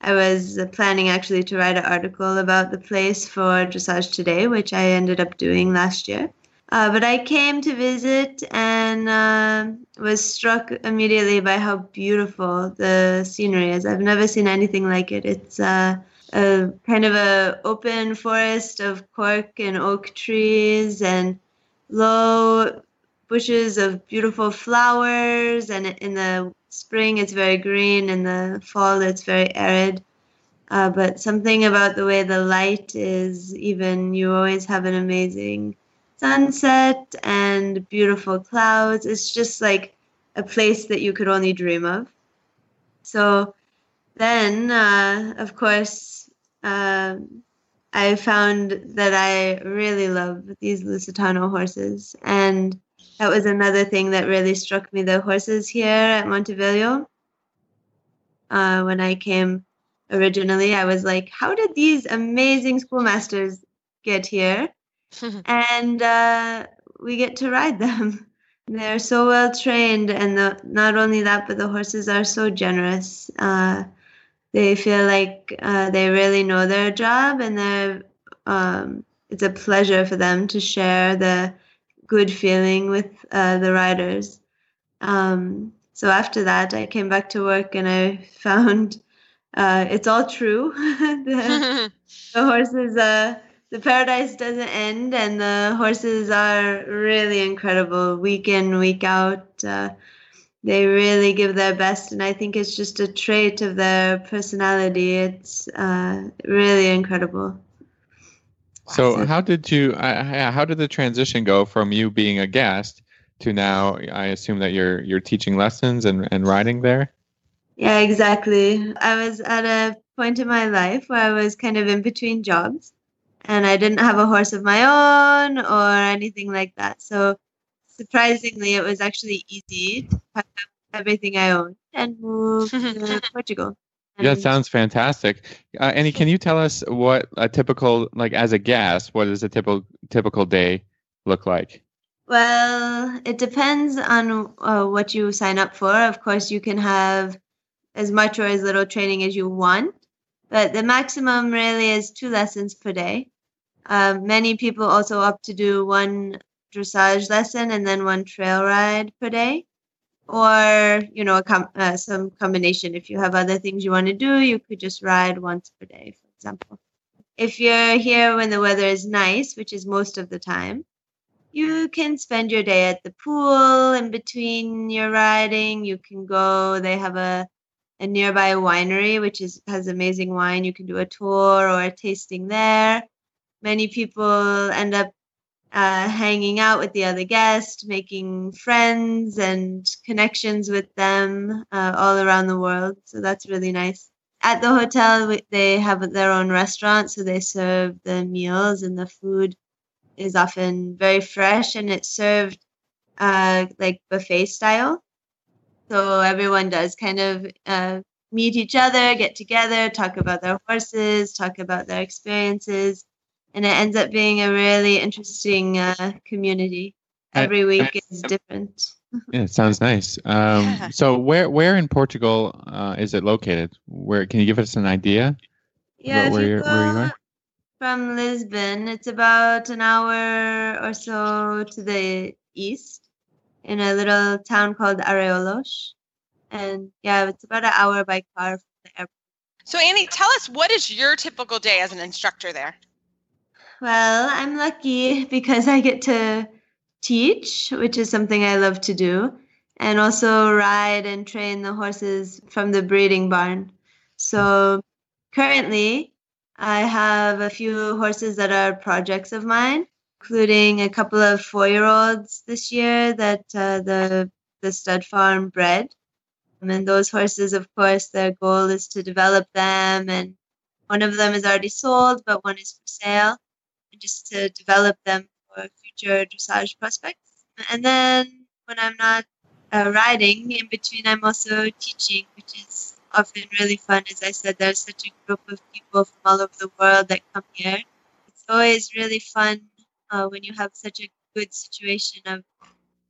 I 0.05 0.13
was 0.13 0.59
planning 0.73 1.09
actually 1.09 1.45
to 1.45 1.57
write 1.57 1.79
an 1.79 1.85
article 1.87 2.37
about 2.37 2.71
the 2.71 2.77
place 2.77 3.27
for 3.27 3.65
Dressage 3.65 4.13
Today, 4.13 4.47
which 4.47 4.75
I 4.75 4.85
ended 4.85 5.19
up 5.19 5.39
doing 5.39 5.73
last 5.73 6.09
year. 6.09 6.31
Uh, 6.71 6.91
but 6.93 7.03
I 7.03 7.25
came 7.25 7.63
to 7.63 7.75
visit 7.75 8.43
and 8.51 9.09
uh, 9.09 9.73
was 9.99 10.23
struck 10.23 10.71
immediately 10.85 11.41
by 11.41 11.57
how 11.57 11.79
beautiful 11.79 12.69
the 12.77 13.25
scenery 13.25 13.71
is. 13.71 13.87
I've 13.87 14.01
never 14.01 14.29
seen 14.29 14.47
anything 14.47 14.87
like 14.87 15.11
it. 15.11 15.25
It's 15.25 15.59
uh, 15.59 15.97
a 16.35 16.71
kind 16.87 17.07
of 17.07 17.15
a 17.15 17.61
open 17.65 18.15
forest 18.15 18.81
of 18.81 19.11
cork 19.13 19.59
and 19.59 19.79
oak 19.79 20.15
trees 20.15 21.01
and 21.01 21.39
low 21.89 22.83
bushes 23.29 23.79
of 23.79 24.07
beautiful 24.07 24.51
flowers. 24.51 25.71
And 25.71 25.87
in 25.87 26.13
the 26.13 26.53
spring, 26.75 27.19
it's 27.19 27.33
very 27.33 27.57
green. 27.57 28.11
In 28.11 28.25
the 28.25 28.61
fall, 28.65 29.01
it's 29.01 29.23
very 29.23 29.55
arid. 29.55 30.03
Uh, 30.71 30.91
but 30.91 31.21
something 31.21 31.65
about 31.65 31.95
the 31.95 32.07
way 32.07 32.23
the 32.23 32.43
light 32.43 32.95
is, 32.95 33.55
even 33.57 34.15
you 34.15 34.33
always 34.33 34.65
have 34.65 34.85
an 34.85 34.95
amazing 34.95 35.77
sunset 36.17 37.15
and 37.23 37.89
beautiful 37.89 38.41
clouds. 38.41 39.07
It's 39.07 39.33
just 39.33 39.61
like 39.61 39.95
a 40.37 40.43
place 40.43 40.87
that 40.87 41.01
you 41.01 41.13
could 41.13 41.29
only 41.29 41.53
dream 41.53 41.85
of. 41.85 42.09
So 43.03 43.55
then, 44.17 44.71
uh, 44.71 45.35
of 45.39 45.55
course, 45.55 46.31
uh, 46.63 47.17
I 47.93 48.17
found 48.17 48.81
that 48.97 49.15
I 49.15 49.63
really 49.63 50.09
love 50.09 50.43
these 50.61 50.83
Lusitano 50.83 51.51
horses. 51.51 52.17
And 52.23 52.81
that 53.19 53.31
was 53.31 53.47
another 53.47 53.85
thing 53.85 54.11
that 54.11 54.27
really 54.27 54.55
struck 54.55 54.93
me. 54.93 55.03
The 55.03 55.21
horses 55.21 55.69
here 55.69 55.87
at 55.87 56.27
Monte 56.27 56.55
Velho, 56.55 57.07
uh, 58.51 58.83
when 58.83 59.01
I 59.01 59.15
came 59.15 59.65
originally, 60.11 60.75
I 60.75 60.85
was 60.85 61.05
like, 61.05 61.31
how 61.31 61.55
did 61.55 61.75
these 61.75 62.07
amazing 62.07 62.81
schoolmasters 62.81 63.65
get 64.03 64.27
here? 64.27 64.69
and 65.47 66.03
uh, 66.03 66.67
we 67.01 67.17
get 67.17 67.37
to 67.37 67.51
ride 67.51 67.79
them. 67.79 68.27
They're 68.67 68.99
so 68.99 69.27
well 69.27 69.55
trained, 69.55 70.11
and 70.11 70.39
the, 70.39 70.59
not 70.65 70.97
only 70.97 71.23
that, 71.23 71.47
but 71.47 71.59
the 71.59 71.69
horses 71.69 72.09
are 72.09 72.25
so 72.25 72.49
generous. 72.49 73.31
Uh, 73.39 73.85
they 74.55 74.75
feel 74.75 75.05
like 75.05 75.55
uh, 75.61 75.91
they 75.91 76.09
really 76.09 76.43
know 76.43 76.67
their 76.67 76.91
job, 76.91 77.43
and 77.43 77.59
they're, 77.59 78.03
um, 78.47 79.05
it's 79.29 79.43
a 79.43 79.51
pleasure 79.51 80.07
for 80.07 80.17
them 80.17 80.47
to 80.47 80.61
share 80.61 81.15
the 81.15 81.53
good 82.07 82.31
feeling 82.31 82.91
with 82.91 83.11
uh, 83.31 83.59
the 83.59 83.73
riders. 83.73 84.41
Um, 85.01 85.73
so 85.93 86.09
after 86.09 86.45
that, 86.45 86.75
I 86.75 86.87
came 86.87 87.09
back 87.09 87.31
to 87.31 87.45
work, 87.45 87.75
and 87.75 87.89
I 87.89 88.17
found 88.39 89.01
uh, 89.57 89.87
it's 89.89 90.07
all 90.07 90.27
true. 90.27 90.73
the, 90.75 91.91
the 92.35 92.45
horses 92.45 92.97
uh, 92.97 93.39
the 93.71 93.81
paradise 93.81 94.37
doesn't 94.37 94.69
end, 94.69 95.15
and 95.15 95.41
the 95.41 95.75
horses 95.77 96.31
are 96.31 96.85
really 96.87 97.41
incredible 97.41 98.17
week 98.17 98.49
in, 98.49 98.79
week 98.79 99.05
out. 99.05 99.65
Uh, 99.65 99.91
they 100.63 100.87
really 100.87 101.35
give 101.35 101.55
their 101.55 101.75
best, 101.75 102.13
and 102.13 102.23
I 102.23 102.33
think 102.33 102.57
it's 102.57 102.75
just 102.75 103.01
a 103.01 103.07
trait 103.07 103.61
of 103.61 103.77
their 103.77 104.19
personality. 104.19 105.17
It's 105.17 105.69
uh, 105.69 106.31
really 106.45 106.89
incredible. 106.89 107.61
So, 108.87 109.25
how 109.27 109.41
did 109.41 109.71
you? 109.71 109.93
Uh, 109.93 110.51
how 110.53 110.65
did 110.65 110.79
the 110.79 110.89
transition 110.89 111.45
go 111.45 111.65
from 111.65 111.93
you 111.93 112.11
being 112.11 112.39
a 112.39 112.47
guest 112.47 113.03
to 113.41 113.53
now? 113.53 113.97
I 113.97 114.27
assume 114.27 114.59
that 114.61 114.73
you're 114.73 115.01
you're 115.03 115.21
teaching 115.21 115.57
lessons 115.57 116.05
and 116.05 116.29
and 116.31 116.47
riding 116.47 116.83
there. 116.83 117.13
Yeah, 117.77 118.01
exactly. 118.01 118.95
I 118.97 119.27
was 119.27 119.41
at 119.41 119.65
a 119.65 119.97
point 120.17 120.39
in 120.39 120.49
my 120.49 120.67
life 120.69 121.07
where 121.09 121.21
I 121.21 121.33
was 121.33 121.57
kind 121.57 121.77
of 121.77 121.89
in 121.89 122.03
between 122.03 122.43
jobs 122.43 122.93
and 123.45 123.67
I 123.67 123.77
didn't 123.77 123.99
have 124.01 124.19
a 124.19 124.27
horse 124.27 124.53
of 124.53 124.63
my 124.63 124.85
own 124.85 125.59
or 125.59 125.91
anything 125.91 126.53
like 126.53 126.75
that. 126.77 127.03
So 127.03 127.37
surprisingly, 127.89 128.75
it 128.75 128.85
was 128.85 129.01
actually 129.01 129.45
easy 129.49 130.03
to 130.03 130.21
pack 130.35 130.47
up 130.59 131.01
everything 131.01 131.37
I 131.37 131.51
owned 131.51 131.77
and 131.93 132.19
move 132.21 132.73
to 133.07 133.21
Portugal. 133.33 133.77
Yeah, 134.19 134.35
sounds 134.35 134.69
fantastic. 134.69 135.45
Uh, 135.81 135.93
Annie, 135.95 136.13
can 136.13 136.29
you 136.29 136.39
tell 136.39 136.57
us 136.57 136.85
what 136.87 137.29
a 137.37 137.49
typical, 137.49 138.09
like 138.15 138.33
as 138.33 138.53
a 138.53 138.59
guest, 138.59 139.13
what 139.13 139.25
does 139.25 139.43
a 139.43 139.49
typical 139.49 139.85
typical 140.11 140.47
day 140.47 140.85
look 141.27 141.47
like? 141.47 141.83
Well, 142.27 143.21
it 143.25 143.39
depends 143.39 143.99
on 143.99 144.55
uh, 144.59 144.87
what 144.87 145.15
you 145.15 145.33
sign 145.33 145.59
up 145.59 145.75
for. 145.75 145.93
Of 145.93 146.21
course, 146.21 146.51
you 146.51 146.61
can 146.61 146.79
have 146.79 147.39
as 147.95 148.11
much 148.11 148.39
or 148.39 148.47
as 148.47 148.63
little 148.63 148.87
training 148.87 149.25
as 149.25 149.37
you 149.37 149.49
want, 149.49 149.95
but 150.49 150.73
the 150.73 150.83
maximum 150.83 151.51
really 151.51 151.91
is 151.91 152.13
two 152.13 152.31
lessons 152.31 152.75
per 152.75 152.93
day. 152.93 153.31
Uh, 153.87 154.19
many 154.21 154.57
people 154.57 154.85
also 154.85 155.21
opt 155.21 155.45
to 155.45 155.55
do 155.55 155.85
one 155.85 156.39
dressage 156.75 157.29
lesson 157.31 157.71
and 157.71 157.87
then 157.87 158.05
one 158.05 158.25
trail 158.25 158.65
ride 158.65 159.13
per 159.21 159.29
day, 159.29 159.67
or 160.29 161.03
you 161.13 161.25
know, 161.25 161.43
com- 161.43 161.69
uh, 161.75 161.97
some 161.97 162.31
combination. 162.31 162.95
If 162.95 163.11
you 163.11 163.19
have 163.21 163.35
other 163.35 163.59
things 163.59 163.85
you 163.85 163.91
want 163.91 164.07
to 164.09 164.13
do, 164.15 164.39
you 164.39 164.59
could 164.59 164.81
just 164.81 165.03
ride 165.03 165.39
once 165.39 165.71
per 165.81 165.87
day, 165.87 166.15
for 166.21 166.29
example. 166.37 166.79
If 167.37 167.61
you're 167.61 167.99
here 167.99 168.37
when 168.37 168.51
the 168.51 168.61
weather 168.61 168.87
is 168.87 169.07
nice, 169.07 169.57
which 169.57 169.73
is 169.73 169.87
most 169.87 170.19
of 170.19 170.29
the 170.31 170.39
time, 170.39 170.85
you 171.53 171.89
can 171.89 172.19
spend 172.19 172.51
your 172.51 172.63
day 172.63 172.87
at 172.91 173.03
the 173.03 173.13
pool 173.13 173.93
in 173.95 174.11
between 174.11 174.91
your 174.91 175.11
riding. 175.11 175.85
You 175.85 175.99
can 175.99 176.27
go. 176.27 176.81
They 176.81 176.99
have 176.99 177.17
a 177.17 177.47
a 178.01 178.07
nearby 178.07 178.53
winery, 178.53 179.21
which 179.21 179.41
is 179.41 179.63
has 179.67 179.89
amazing 179.89 180.35
wine. 180.35 180.65
You 180.65 180.73
can 180.73 180.87
do 180.87 180.99
a 180.99 181.07
tour 181.07 181.69
or 181.69 181.83
a 181.83 181.95
tasting 181.95 182.49
there. 182.49 183.03
Many 183.63 183.89
people 183.89 184.71
end 184.71 184.95
up 184.95 185.13
uh, 185.75 186.09
hanging 186.09 186.61
out 186.61 186.81
with 186.81 186.95
the 186.95 187.05
other 187.05 187.25
guests, 187.25 187.85
making 187.87 188.53
friends 188.53 189.39
and 189.39 189.87
connections 190.07 190.71
with 190.71 190.95
them 190.97 191.65
uh, 191.73 191.95
all 191.99 192.19
around 192.19 192.49
the 192.49 192.61
world. 192.61 192.97
So 193.07 193.21
that's 193.21 193.49
really 193.51 193.73
nice. 193.73 194.11
At 194.43 194.63
the 194.63 194.71
hotel, 194.75 195.37
they 195.51 195.81
have 195.81 196.13
their 196.13 196.33
own 196.33 196.51
restaurant, 196.51 197.11
so 197.13 197.25
they 197.25 197.41
serve 197.41 197.97
the 198.05 198.25
meals, 198.25 198.83
and 198.85 198.99
the 198.99 199.09
food 199.09 199.57
is 200.17 200.37
often 200.37 200.97
very 200.99 201.21
fresh 201.21 201.77
and 201.77 201.91
it's 201.91 202.09
served 202.11 202.59
uh, 203.19 203.67
like 203.79 204.01
buffet 204.11 204.47
style. 204.47 205.03
So 205.91 206.21
everyone 206.21 206.71
does 206.71 206.95
kind 206.97 207.21
of 207.21 207.47
uh, 207.67 208.01
meet 208.33 208.57
each 208.57 208.75
other, 208.75 209.15
get 209.15 209.35
together, 209.37 209.89
talk 209.91 210.17
about 210.17 210.43
their 210.43 210.59
horses, 210.69 211.33
talk 211.35 211.59
about 211.59 211.87
their 211.87 212.03
experiences, 212.03 213.05
and 213.55 213.65
it 213.65 213.69
ends 213.69 213.97
up 213.97 214.11
being 214.11 214.41
a 214.41 214.53
really 214.53 214.99
interesting 214.99 215.79
uh, 215.79 216.13
community. 216.27 216.95
Every 217.33 217.65
week 217.65 218.01
is 218.11 218.23
different. 218.23 218.93
Yeah, 219.33 219.43
it 219.43 219.51
sounds 219.51 219.81
nice. 219.81 220.19
Um, 220.25 220.65
yeah. 220.65 220.89
So 220.93 221.19
where 221.19 221.49
where 221.49 221.77
in 221.77 221.89
Portugal 221.89 222.61
uh, 222.67 222.97
is 222.99 223.15
it 223.15 223.25
located? 223.25 223.73
Where 223.87 224.27
can 224.27 224.41
you 224.41 224.47
give 224.47 224.59
us 224.59 224.77
an 224.77 224.87
idea? 224.87 225.37
Yeah, 225.99 226.31
where, 226.31 226.43
you 226.43 226.63
where 226.63 226.93
you 226.93 226.99
are? 226.99 227.13
From 227.79 228.17
Lisbon, 228.17 228.89
it's 228.89 229.07
about 229.07 229.69
an 229.71 229.81
hour 229.81 230.81
or 230.85 230.95
so 230.95 231.65
to 231.65 231.83
the 231.83 232.35
east 232.55 233.09
in 233.63 233.81
a 233.81 233.95
little 233.95 234.39
town 234.39 234.75
called 234.75 234.99
Arraiolos, 234.99 235.93
And 236.51 236.91
yeah, 237.03 237.29
it's 237.29 237.45
about 237.45 237.65
an 237.65 237.73
hour 237.75 238.05
by 238.05 238.23
car 238.37 238.59
from 238.59 238.65
the 238.85 238.91
airport. 239.01 239.11
So, 239.65 239.79
Annie, 239.79 240.07
tell 240.07 240.29
us 240.37 240.49
what 240.49 240.71
is 240.71 240.91
your 240.91 241.17
typical 241.17 241.59
day 241.59 241.81
as 241.81 241.93
an 241.93 241.99
instructor 241.99 242.53
there? 242.53 242.75
Well, 243.81 244.29
I'm 244.33 244.57
lucky 244.57 245.25
because 245.27 245.69
I 245.69 245.81
get 245.81 246.03
to 246.03 246.49
teach, 247.03 247.71
which 247.71 247.99
is 247.99 248.11
something 248.11 248.43
I 248.43 248.57
love 248.57 248.81
to 248.83 248.95
do, 248.95 249.39
and 249.79 250.01
also 250.01 250.53
ride 250.53 251.07
and 251.07 251.27
train 251.27 251.63
the 251.63 251.75
horses 251.75 252.41
from 252.49 252.73
the 252.73 252.83
breeding 252.83 253.29
barn. 253.29 253.73
So, 254.17 254.81
currently, 255.35 256.15
I 256.57 256.81
have 256.83 257.41
a 257.41 257.51
few 257.51 257.97
horses 257.99 258.37
that 258.37 258.53
are 258.53 258.77
projects 258.77 259.33
of 259.33 259.45
mine 259.45 259.87
including 260.21 260.81
a 260.81 260.89
couple 260.89 261.21
of 261.21 261.39
four-year-olds 261.43 262.45
this 262.47 262.73
year 262.73 263.13
that 263.13 263.45
uh, 263.55 263.81
the 263.83 264.31
the 264.63 264.73
stud 264.73 265.05
farm 265.05 265.51
bred. 265.51 265.89
And 266.63 266.89
those 266.89 267.11
horses, 267.11 267.53
of 267.53 267.69
course, 267.77 268.09
their 268.09 268.33
goal 268.33 268.71
is 268.71 268.89
to 268.89 269.03
develop 269.03 269.47
them, 269.55 270.09
and 270.11 270.37
one 270.89 271.03
of 271.03 271.17
them 271.17 271.35
is 271.35 271.45
already 271.45 271.69
sold, 271.69 272.23
but 272.27 272.45
one 272.45 272.59
is 272.59 272.73
for 272.73 272.87
sale, 272.87 273.37
and 273.95 274.03
just 274.03 274.27
to 274.29 274.51
develop 274.51 274.99
them 275.07 275.29
for 275.49 275.69
future 275.83 276.27
dressage 276.27 276.79
prospects. 276.81 277.47
And 277.71 277.85
then 277.85 278.47
when 278.67 278.79
I'm 278.81 278.97
not 278.99 279.25
uh, 279.73 279.93
riding, 279.95 280.51
in 280.53 280.69
between, 280.71 281.07
I'm 281.07 281.25
also 281.25 281.71
teaching, 281.81 282.27
which 282.37 282.61
is 282.61 282.97
often 283.13 283.45
really 283.61 283.77
fun. 283.77 284.05
As 284.11 284.23
I 284.23 284.33
said, 284.33 284.57
there's 284.59 284.81
such 284.81 285.07
a 285.07 285.13
group 285.27 285.41
of 285.49 285.61
people 285.73 286.05
from 286.05 286.21
all 286.27 286.41
over 286.43 286.55
the 286.59 286.71
world 286.81 287.09
that 287.09 287.23
come 287.35 287.45
here. 287.53 287.79
It's 288.29 288.45
always 288.49 288.95
really 288.97 289.21
fun 289.21 289.63
uh, 290.11 290.29
when 290.29 290.43
you 290.45 290.55
have 290.55 290.73
such 290.75 291.01
a 291.01 291.11
good 291.37 291.55
situation 291.55 292.23
of 292.27 292.45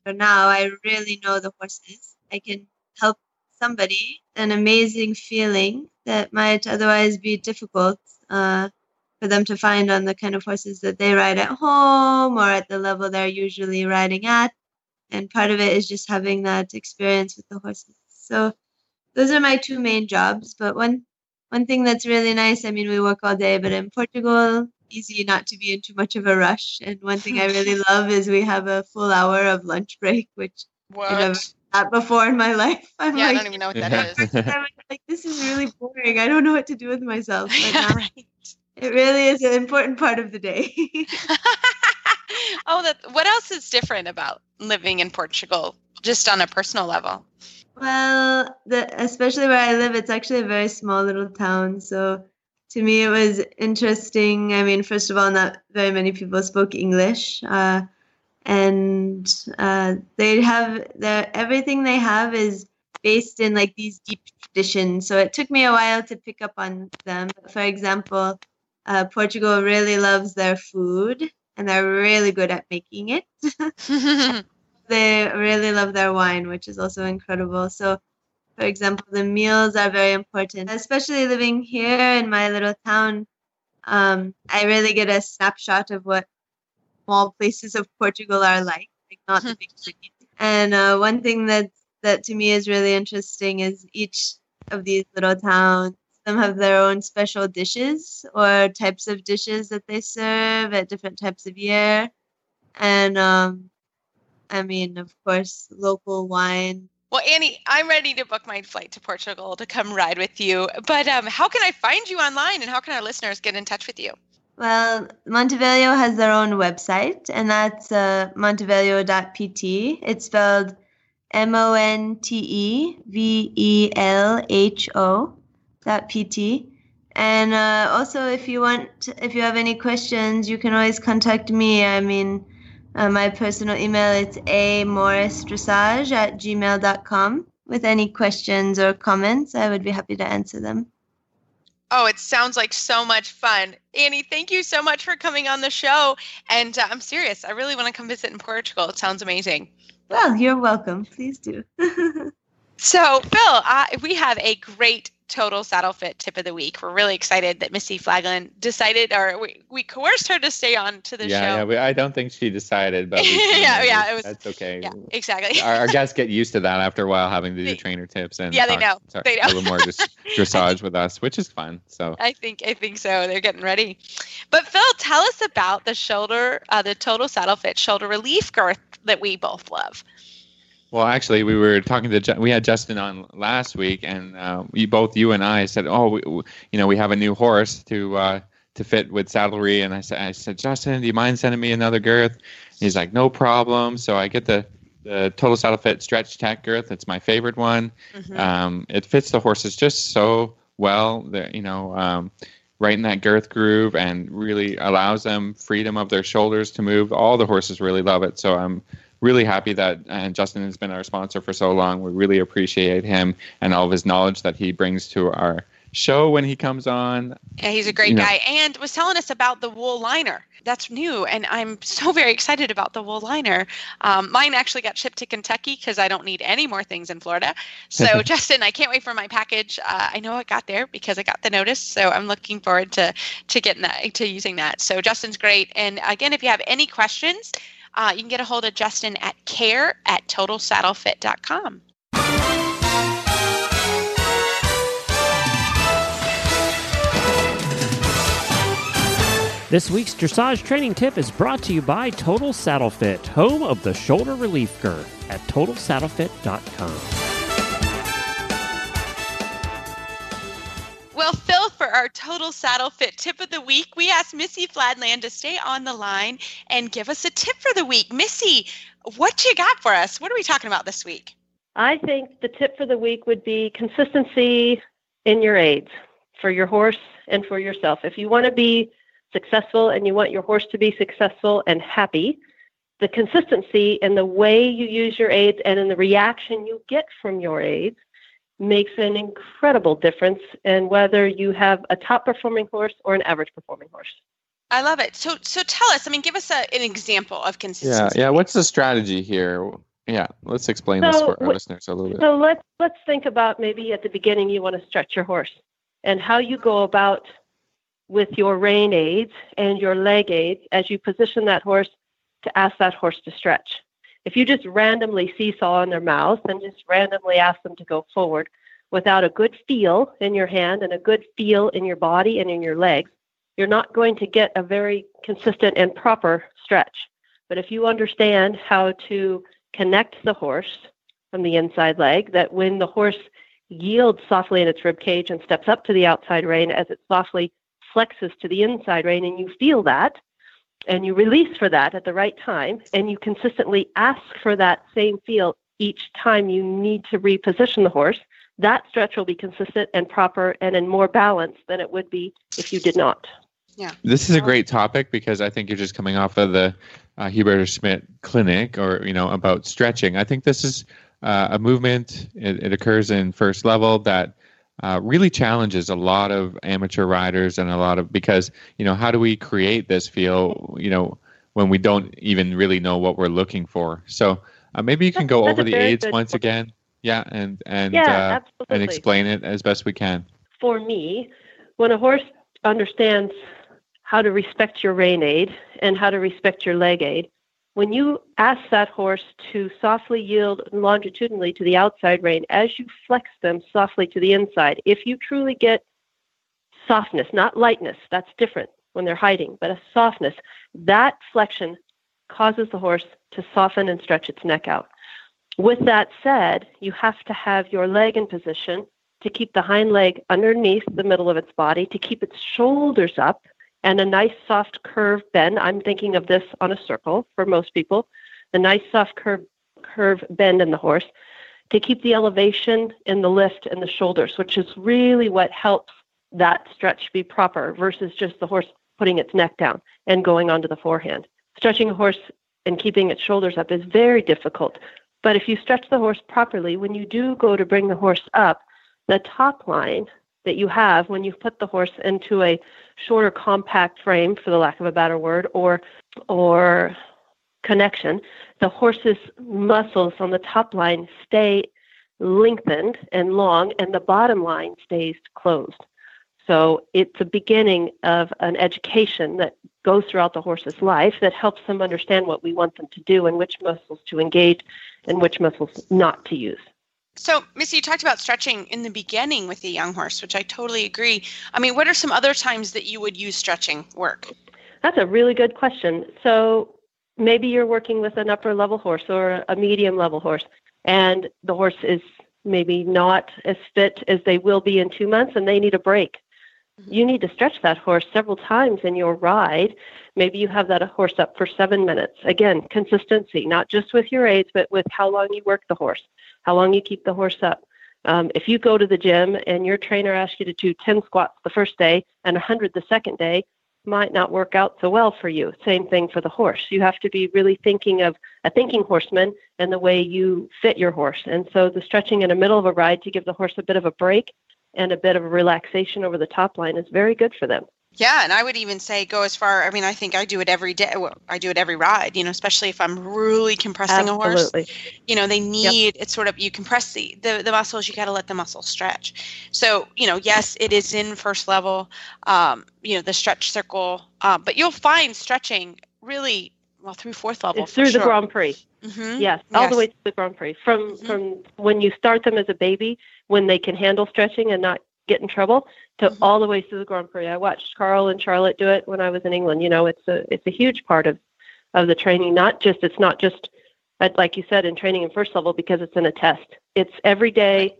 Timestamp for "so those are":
18.08-19.40